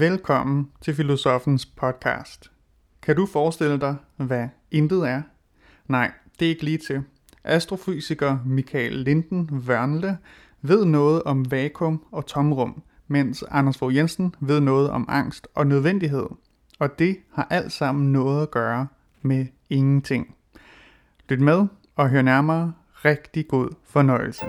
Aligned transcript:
Velkommen 0.00 0.70
til 0.80 0.94
Filosofens 0.94 1.66
podcast. 1.66 2.50
Kan 3.02 3.16
du 3.16 3.26
forestille 3.26 3.80
dig, 3.80 3.96
hvad 4.16 4.48
intet 4.70 5.08
er? 5.08 5.22
Nej, 5.88 6.10
det 6.38 6.44
er 6.44 6.48
ikke 6.48 6.64
lige 6.64 6.78
til. 6.78 7.02
Astrofysiker 7.44 8.38
Michael 8.46 8.92
Linden 8.92 9.50
Wernle 9.66 10.18
ved 10.62 10.84
noget 10.84 11.22
om 11.22 11.50
vakuum 11.50 12.04
og 12.12 12.26
tomrum, 12.26 12.82
mens 13.08 13.44
Anders 13.50 13.78
Fogh 13.78 13.96
Jensen 13.96 14.34
ved 14.40 14.60
noget 14.60 14.90
om 14.90 15.06
angst 15.08 15.48
og 15.54 15.66
nødvendighed. 15.66 16.26
Og 16.78 16.98
det 16.98 17.16
har 17.32 17.46
alt 17.50 17.72
sammen 17.72 18.12
noget 18.12 18.42
at 18.42 18.50
gøre 18.50 18.86
med 19.22 19.46
ingenting. 19.70 20.34
Lyt 21.28 21.40
med 21.40 21.66
og 21.96 22.08
hør 22.08 22.22
nærmere. 22.22 22.72
Rigtig 23.04 23.48
god 23.48 23.68
fornøjelse. 23.84 24.46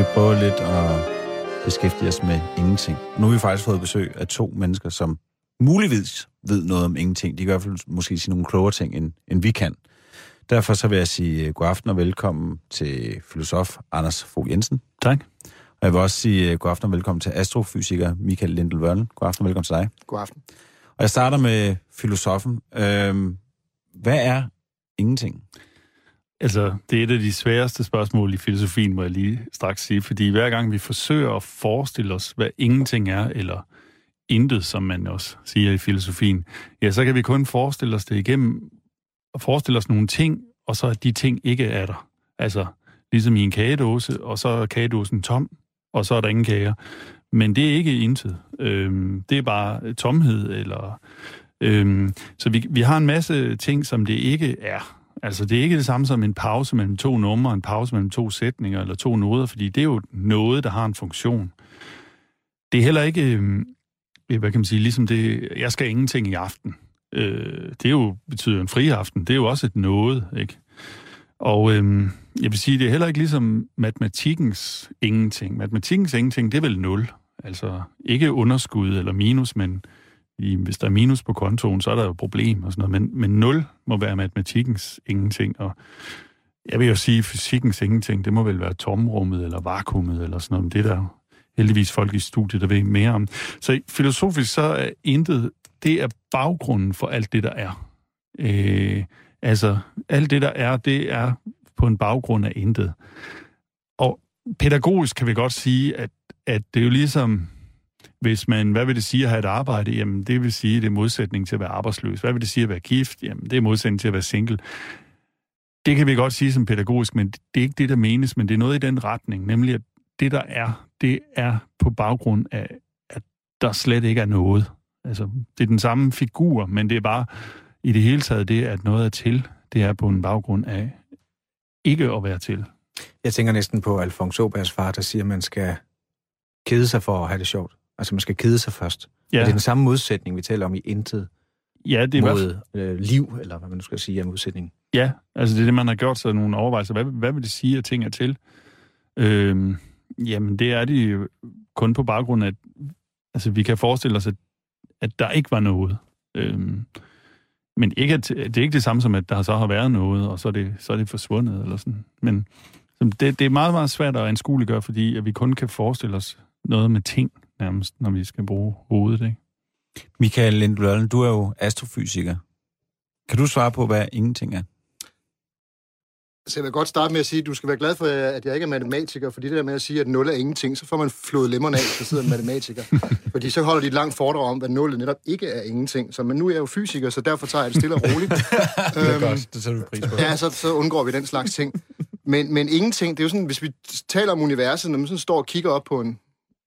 Vi 0.00 0.04
prøver 0.14 0.32
lidt 0.32 0.54
at 0.54 1.64
beskæftige 1.64 2.08
os 2.08 2.22
med 2.22 2.40
ingenting. 2.58 2.96
Nu 3.18 3.26
har 3.26 3.32
vi 3.32 3.38
faktisk 3.38 3.64
fået 3.64 3.80
besøg 3.80 4.12
af 4.16 4.26
to 4.26 4.52
mennesker, 4.56 4.88
som 4.88 5.18
muligvis 5.62 6.28
ved 6.48 6.64
noget 6.64 6.84
om 6.84 6.96
ingenting. 6.96 7.38
De 7.38 7.42
kan 7.42 7.50
i 7.50 7.52
hvert 7.52 7.62
fald 7.62 7.76
måske 7.86 8.18
sige 8.18 8.30
nogle 8.30 8.44
klogere 8.44 8.72
ting, 8.72 8.94
end, 8.94 9.12
end 9.28 9.42
vi 9.42 9.50
kan. 9.50 9.74
Derfor 10.50 10.74
så 10.74 10.88
vil 10.88 10.98
jeg 10.98 11.08
sige 11.08 11.46
øh, 11.46 11.54
god 11.54 11.66
aften 11.66 11.90
og 11.90 11.96
velkommen 11.96 12.60
til 12.70 13.20
filosof 13.24 13.78
Anders 13.92 14.24
Fogh 14.24 14.50
Jensen. 14.50 14.80
Tak. 15.02 15.24
Og 15.70 15.78
jeg 15.82 15.92
vil 15.92 16.00
også 16.00 16.16
sige 16.16 16.50
øh, 16.50 16.58
god 16.58 16.70
aften 16.70 16.86
og 16.86 16.92
velkommen 16.92 17.20
til 17.20 17.30
astrofysiker 17.30 18.14
Michael 18.18 18.50
Lindel 18.50 18.78
Wørlen. 18.78 19.08
God 19.14 19.28
aften 19.28 19.42
og 19.42 19.46
velkommen 19.46 19.64
til 19.64 19.74
dig. 19.74 19.88
God 20.06 20.20
aften. 20.20 20.42
Og 20.88 21.02
jeg 21.02 21.10
starter 21.10 21.36
med 21.36 21.76
filosofen. 21.92 22.60
Øhm, 22.74 23.36
hvad 23.94 24.18
er 24.26 24.42
ingenting? 24.98 25.42
Altså, 26.40 26.74
det 26.90 26.98
er 26.98 27.02
et 27.02 27.10
af 27.10 27.18
de 27.18 27.32
sværeste 27.32 27.84
spørgsmål 27.84 28.34
i 28.34 28.36
filosofien, 28.36 28.94
må 28.94 29.02
jeg 29.02 29.10
lige 29.10 29.40
straks 29.52 29.86
sige, 29.86 30.02
fordi 30.02 30.28
hver 30.28 30.50
gang 30.50 30.72
vi 30.72 30.78
forsøger 30.78 31.30
at 31.36 31.42
forestille 31.42 32.14
os, 32.14 32.32
hvad 32.36 32.48
ingenting 32.58 33.08
er, 33.08 33.28
eller 33.28 33.66
intet, 34.28 34.64
som 34.64 34.82
man 34.82 35.06
også 35.06 35.36
siger 35.44 35.72
i 35.72 35.78
filosofien, 35.78 36.44
ja, 36.82 36.90
så 36.90 37.04
kan 37.04 37.14
vi 37.14 37.22
kun 37.22 37.46
forestille 37.46 37.96
os 37.96 38.04
det 38.04 38.16
igennem, 38.16 38.70
og 39.34 39.40
forestille 39.40 39.78
os 39.78 39.88
nogle 39.88 40.06
ting, 40.06 40.40
og 40.66 40.76
så 40.76 40.86
at 40.86 41.02
de 41.02 41.12
ting 41.12 41.40
ikke 41.44 41.64
er 41.64 41.86
der. 41.86 42.08
Altså, 42.38 42.66
ligesom 43.12 43.36
i 43.36 43.40
en 43.40 43.50
kagedåse, 43.50 44.24
og 44.24 44.38
så 44.38 44.48
er 44.48 44.66
kagedåsen 44.66 45.22
tom, 45.22 45.50
og 45.92 46.06
så 46.06 46.14
er 46.14 46.20
der 46.20 46.28
ingen 46.28 46.44
kager. 46.44 46.74
Men 47.32 47.56
det 47.56 47.70
er 47.70 47.74
ikke 47.74 47.98
intet. 47.98 48.36
Øhm, 48.58 49.22
det 49.28 49.38
er 49.38 49.42
bare 49.42 49.92
tomhed, 49.92 50.50
eller... 50.50 51.00
Øhm, 51.60 52.14
så 52.38 52.50
vi, 52.50 52.66
vi 52.70 52.80
har 52.80 52.96
en 52.96 53.06
masse 53.06 53.56
ting, 53.56 53.86
som 53.86 54.06
det 54.06 54.14
ikke 54.14 54.60
er. 54.60 54.99
Altså, 55.22 55.44
det 55.44 55.58
er 55.58 55.62
ikke 55.62 55.76
det 55.76 55.86
samme 55.86 56.06
som 56.06 56.22
en 56.22 56.34
pause 56.34 56.76
mellem 56.76 56.96
to 56.96 57.18
numre, 57.18 57.54
en 57.54 57.62
pause 57.62 57.94
mellem 57.94 58.10
to 58.10 58.30
sætninger 58.30 58.80
eller 58.80 58.94
to 58.94 59.16
noder, 59.16 59.46
fordi 59.46 59.68
det 59.68 59.80
er 59.80 59.84
jo 59.84 60.00
noget, 60.12 60.64
der 60.64 60.70
har 60.70 60.84
en 60.84 60.94
funktion. 60.94 61.52
Det 62.72 62.80
er 62.80 62.84
heller 62.84 63.02
ikke, 63.02 63.32
øhm, 63.32 63.66
hvad 64.26 64.52
kan 64.52 64.58
man 64.58 64.64
sige, 64.64 64.80
ligesom 64.80 65.06
det, 65.06 65.48
jeg 65.56 65.72
skal 65.72 65.90
ingenting 65.90 66.28
i 66.28 66.34
aften. 66.34 66.74
Øh, 67.14 67.68
det 67.68 67.86
er 67.86 67.90
jo, 67.90 68.16
betyder 68.30 68.60
en 68.60 68.68
fri 68.68 68.88
aften. 68.88 69.24
Det 69.24 69.30
er 69.30 69.36
jo 69.36 69.46
også 69.46 69.66
et 69.66 69.76
noget, 69.76 70.26
ikke? 70.36 70.58
Og 71.40 71.72
øh, 71.72 72.08
jeg 72.42 72.50
vil 72.50 72.58
sige, 72.58 72.78
det 72.78 72.86
er 72.86 72.90
heller 72.90 73.06
ikke 73.06 73.18
ligesom 73.18 73.68
matematikkens 73.76 74.90
ingenting. 75.00 75.56
Matematikkens 75.56 76.14
ingenting, 76.14 76.52
det 76.52 76.58
er 76.58 76.62
vel 76.62 76.78
nul. 76.78 77.10
Altså, 77.44 77.82
ikke 78.04 78.32
underskud 78.32 78.88
eller 78.98 79.12
minus, 79.12 79.56
men 79.56 79.84
i, 80.40 80.54
hvis 80.54 80.78
der 80.78 80.86
er 80.86 80.90
minus 80.90 81.22
på 81.22 81.32
kontoen, 81.32 81.80
så 81.80 81.90
er 81.90 81.94
der 81.94 82.04
jo 82.04 82.10
et 82.10 82.16
problem 82.16 82.64
og 82.64 82.72
sådan 82.72 82.90
noget. 82.90 83.02
Men, 83.02 83.20
men 83.20 83.40
0 83.40 83.64
må 83.86 83.96
være 83.96 84.16
matematikkens 84.16 85.00
ingenting, 85.06 85.60
og 85.60 85.76
jeg 86.68 86.78
vil 86.78 86.88
jo 86.88 86.94
sige, 86.94 87.22
fysikkens 87.22 87.82
ingenting, 87.82 88.24
det 88.24 88.32
må 88.32 88.42
vel 88.42 88.60
være 88.60 88.74
tomrummet 88.74 89.44
eller 89.44 89.60
vakuumet 89.60 90.22
eller 90.22 90.38
sådan 90.38 90.54
noget, 90.54 90.64
men 90.64 90.70
det 90.70 90.90
er 90.90 90.94
der 90.94 91.20
heldigvis 91.56 91.92
folk 91.92 92.14
i 92.14 92.18
studiet, 92.18 92.62
der 92.62 92.68
ved 92.68 92.82
mere 92.82 93.10
om. 93.10 93.28
Så 93.60 93.80
filosofisk 93.88 94.52
så 94.52 94.62
er 94.62 94.90
intet, 95.04 95.50
det 95.82 96.02
er 96.02 96.08
baggrunden 96.30 96.94
for 96.94 97.06
alt 97.06 97.32
det, 97.32 97.42
der 97.42 97.50
er. 97.50 97.86
Øh, 98.38 99.04
altså, 99.42 99.78
alt 100.08 100.30
det, 100.30 100.42
der 100.42 100.48
er, 100.48 100.76
det 100.76 101.12
er 101.12 101.32
på 101.76 101.86
en 101.86 101.98
baggrund 101.98 102.46
af 102.46 102.52
intet. 102.56 102.92
Og 103.98 104.20
pædagogisk 104.58 105.16
kan 105.16 105.26
vi 105.26 105.34
godt 105.34 105.52
sige, 105.52 105.96
at, 105.96 106.10
at 106.46 106.62
det 106.74 106.80
er 106.80 106.84
jo 106.84 106.90
ligesom 106.90 107.48
hvis 108.20 108.48
man, 108.48 108.72
hvad 108.72 108.84
vil 108.84 108.94
det 108.94 109.04
sige 109.04 109.24
at 109.24 109.30
have 109.30 109.38
et 109.38 109.44
arbejde? 109.44 109.90
Jamen, 109.90 110.22
det 110.22 110.42
vil 110.42 110.52
sige, 110.52 110.80
det 110.80 110.86
er 110.86 110.90
modsætning 110.90 111.48
til 111.48 111.56
at 111.56 111.60
være 111.60 111.68
arbejdsløs. 111.68 112.20
Hvad 112.20 112.32
vil 112.32 112.40
det 112.40 112.48
sige 112.48 112.62
at 112.62 112.68
være 112.68 112.80
gift? 112.80 113.22
Jamen, 113.22 113.44
det 113.44 113.52
er 113.52 113.60
modsætning 113.60 114.00
til 114.00 114.08
at 114.08 114.12
være 114.12 114.22
single. 114.22 114.58
Det 115.86 115.96
kan 115.96 116.06
vi 116.06 116.14
godt 116.14 116.32
sige 116.32 116.52
som 116.52 116.66
pædagogisk, 116.66 117.14
men 117.14 117.30
det 117.30 117.60
er 117.60 117.62
ikke 117.62 117.74
det, 117.78 117.88
der 117.88 117.96
menes, 117.96 118.36
men 118.36 118.48
det 118.48 118.54
er 118.54 118.58
noget 118.58 118.74
i 118.74 118.86
den 118.86 119.04
retning, 119.04 119.46
nemlig 119.46 119.74
at 119.74 119.80
det, 120.20 120.32
der 120.32 120.42
er, 120.48 120.86
det 121.00 121.18
er 121.36 121.58
på 121.78 121.90
baggrund 121.90 122.46
af, 122.52 122.68
at 123.10 123.22
der 123.60 123.72
slet 123.72 124.04
ikke 124.04 124.20
er 124.20 124.26
noget. 124.26 124.70
Altså, 125.04 125.30
det 125.58 125.64
er 125.64 125.68
den 125.68 125.78
samme 125.78 126.12
figur, 126.12 126.66
men 126.66 126.90
det 126.90 126.96
er 126.96 127.00
bare 127.00 127.26
i 127.82 127.92
det 127.92 128.02
hele 128.02 128.20
taget 128.20 128.48
det, 128.48 128.64
at 128.64 128.84
noget 128.84 129.04
er 129.04 129.08
til, 129.08 129.48
det 129.72 129.82
er 129.82 129.92
på 129.92 130.08
en 130.08 130.22
baggrund 130.22 130.66
af 130.66 130.90
ikke 131.84 132.04
at 132.04 132.22
være 132.22 132.38
til. 132.38 132.64
Jeg 133.24 133.32
tænker 133.32 133.52
næsten 133.52 133.80
på 133.80 133.98
Alfons 133.98 134.40
Åbergs 134.40 134.70
far, 134.70 134.92
der 134.92 135.02
siger, 135.02 135.22
at 135.22 135.26
man 135.26 135.42
skal 135.42 135.76
kede 136.66 136.88
sig 136.88 137.02
for 137.02 137.22
at 137.22 137.28
have 137.28 137.38
det 137.38 137.46
sjovt. 137.46 137.79
Altså, 138.00 138.14
man 138.14 138.20
skal 138.20 138.36
kede 138.36 138.58
sig 138.58 138.72
først. 138.72 139.08
Ja. 139.32 139.38
Og 139.38 139.46
det 139.46 139.50
er 139.50 139.54
den 139.54 139.60
samme 139.60 139.84
modsætning, 139.84 140.36
vi 140.36 140.42
taler 140.42 140.66
om 140.66 140.74
i 140.74 140.78
intet 140.78 141.28
ja, 141.86 142.06
det 142.06 142.18
er 142.18 142.34
mod 142.34 142.56
øh, 142.74 142.98
liv, 142.98 143.38
eller 143.40 143.58
hvad 143.58 143.68
man 143.68 143.78
nu 143.78 143.82
skal 143.82 143.98
sige 143.98 144.20
af 144.20 144.26
modsætning. 144.26 144.72
Ja, 144.94 145.10
altså 145.34 145.54
det 145.54 145.60
er 145.60 145.64
det, 145.64 145.74
man 145.74 145.88
har 145.88 145.94
gjort 145.94 146.18
sig 146.18 146.34
nogle 146.34 146.56
overvejelser. 146.56 146.94
Hvad, 146.94 147.04
hvad 147.04 147.32
vil 147.32 147.42
det 147.42 147.50
sige, 147.50 147.78
at 147.78 147.84
ting 147.84 148.04
er 148.04 148.08
til? 148.08 148.38
Øhm, 149.16 149.76
jamen, 150.18 150.56
det 150.56 150.72
er 150.72 150.84
de 150.84 151.28
kun 151.76 151.94
på 151.94 152.02
baggrund 152.02 152.44
af, 152.44 152.48
at 152.48 152.54
altså, 153.34 153.50
vi 153.50 153.62
kan 153.62 153.78
forestille 153.78 154.16
os, 154.16 154.26
at, 154.26 154.34
at 155.00 155.18
der 155.18 155.30
ikke 155.30 155.50
var 155.50 155.60
noget. 155.60 155.96
Øhm, 156.34 156.86
men 157.76 157.92
ikke 157.96 158.14
at, 158.14 158.28
det 158.28 158.56
er 158.56 158.62
ikke 158.62 158.72
det 158.72 158.82
samme 158.82 159.02
som, 159.02 159.14
at 159.14 159.28
der 159.28 159.42
så 159.42 159.56
har 159.56 159.66
været 159.66 159.90
noget, 159.90 160.28
og 160.28 160.38
så 160.38 160.48
er 160.48 160.52
det, 160.52 160.74
så 160.78 160.92
er 160.92 160.96
det 160.96 161.08
forsvundet, 161.08 161.62
eller 161.62 161.76
sådan. 161.76 162.04
Men 162.22 162.46
det, 163.00 163.38
det 163.38 163.40
er 163.40 163.50
meget, 163.50 163.74
meget 163.74 163.90
svært 163.90 164.16
at 164.16 164.26
anskueliggøre, 164.26 164.82
fordi 164.82 165.16
at 165.16 165.24
vi 165.24 165.32
kun 165.32 165.52
kan 165.52 165.68
forestille 165.68 166.16
os 166.16 166.38
noget 166.64 166.90
med 166.90 167.00
ting 167.00 167.32
nærmest, 167.60 167.94
når 168.00 168.10
vi 168.10 168.24
skal 168.24 168.46
bruge 168.46 168.74
hovedet, 168.88 169.20
ikke? 169.20 169.36
Michael 170.20 170.54
Lindbløden, 170.54 171.08
du 171.08 171.20
er 171.20 171.28
jo 171.28 171.54
astrofysiker. 171.58 172.36
Kan 173.28 173.38
du 173.38 173.46
svare 173.46 173.72
på, 173.72 173.86
hvad 173.86 174.06
ingenting 174.12 174.54
er? 174.54 174.62
Så 176.46 176.60
jeg 176.60 176.64
vil 176.64 176.72
godt 176.72 176.88
starte 176.88 177.12
med 177.12 177.20
at 177.20 177.26
sige, 177.26 177.40
at 177.40 177.46
du 177.46 177.54
skal 177.54 177.68
være 177.68 177.76
glad 177.76 177.94
for, 177.94 178.06
at 178.06 178.44
jeg 178.44 178.54
ikke 178.54 178.64
er 178.64 178.68
matematiker, 178.68 179.30
fordi 179.30 179.48
det 179.48 179.56
der 179.56 179.62
med 179.62 179.74
at 179.74 179.82
sige, 179.82 180.00
at 180.00 180.08
0 180.08 180.28
er 180.28 180.32
ingenting, 180.32 180.78
så 180.78 180.86
får 180.86 180.96
man 180.96 181.10
flået 181.10 181.50
lemmerne 181.50 181.76
af, 181.76 181.82
så 181.82 182.04
sidder 182.04 182.22
en 182.22 182.30
matematiker. 182.30 182.82
fordi 183.32 183.50
så 183.50 183.62
holder 183.62 183.80
de 183.80 183.86
et 183.86 183.92
langt 183.92 184.14
foredrag 184.14 184.42
om, 184.42 184.58
hvad 184.58 184.68
0 184.68 184.98
netop 184.98 185.16
ikke 185.26 185.46
er 185.46 185.62
ingenting. 185.62 186.14
Så, 186.14 186.22
men 186.22 186.36
nu 186.36 186.46
er 186.46 186.50
jeg 186.50 186.58
jo 186.58 186.66
fysiker, 186.66 187.10
så 187.10 187.20
derfor 187.20 187.46
tager 187.46 187.64
jeg 187.64 187.72
det 187.72 187.80
stille 187.80 187.94
og 187.94 188.02
roligt. 188.02 188.30
det 188.94 189.08
er 189.08 189.14
øhm, 189.14 189.20
godt, 189.20 189.54
det 189.54 189.62
tager 189.62 189.76
du 189.76 189.84
pris 189.84 190.00
på. 190.00 190.16
Ja, 190.18 190.36
så, 190.36 190.50
så 190.50 190.74
undgår 190.74 191.04
vi 191.04 191.12
den 191.12 191.26
slags 191.26 191.54
ting. 191.54 191.82
Men, 192.24 192.54
men 192.54 192.68
ingenting, 192.68 193.16
det 193.16 193.22
er 193.22 193.24
jo 193.24 193.28
sådan, 193.28 193.44
hvis 193.44 193.62
vi 193.62 193.70
taler 194.08 194.32
om 194.32 194.40
universet, 194.40 194.90
når 194.90 194.98
man 194.98 195.06
sådan 195.06 195.18
står 195.18 195.36
og 195.36 195.46
kigger 195.46 195.70
op 195.70 195.84
på 195.84 196.00
en, 196.00 196.18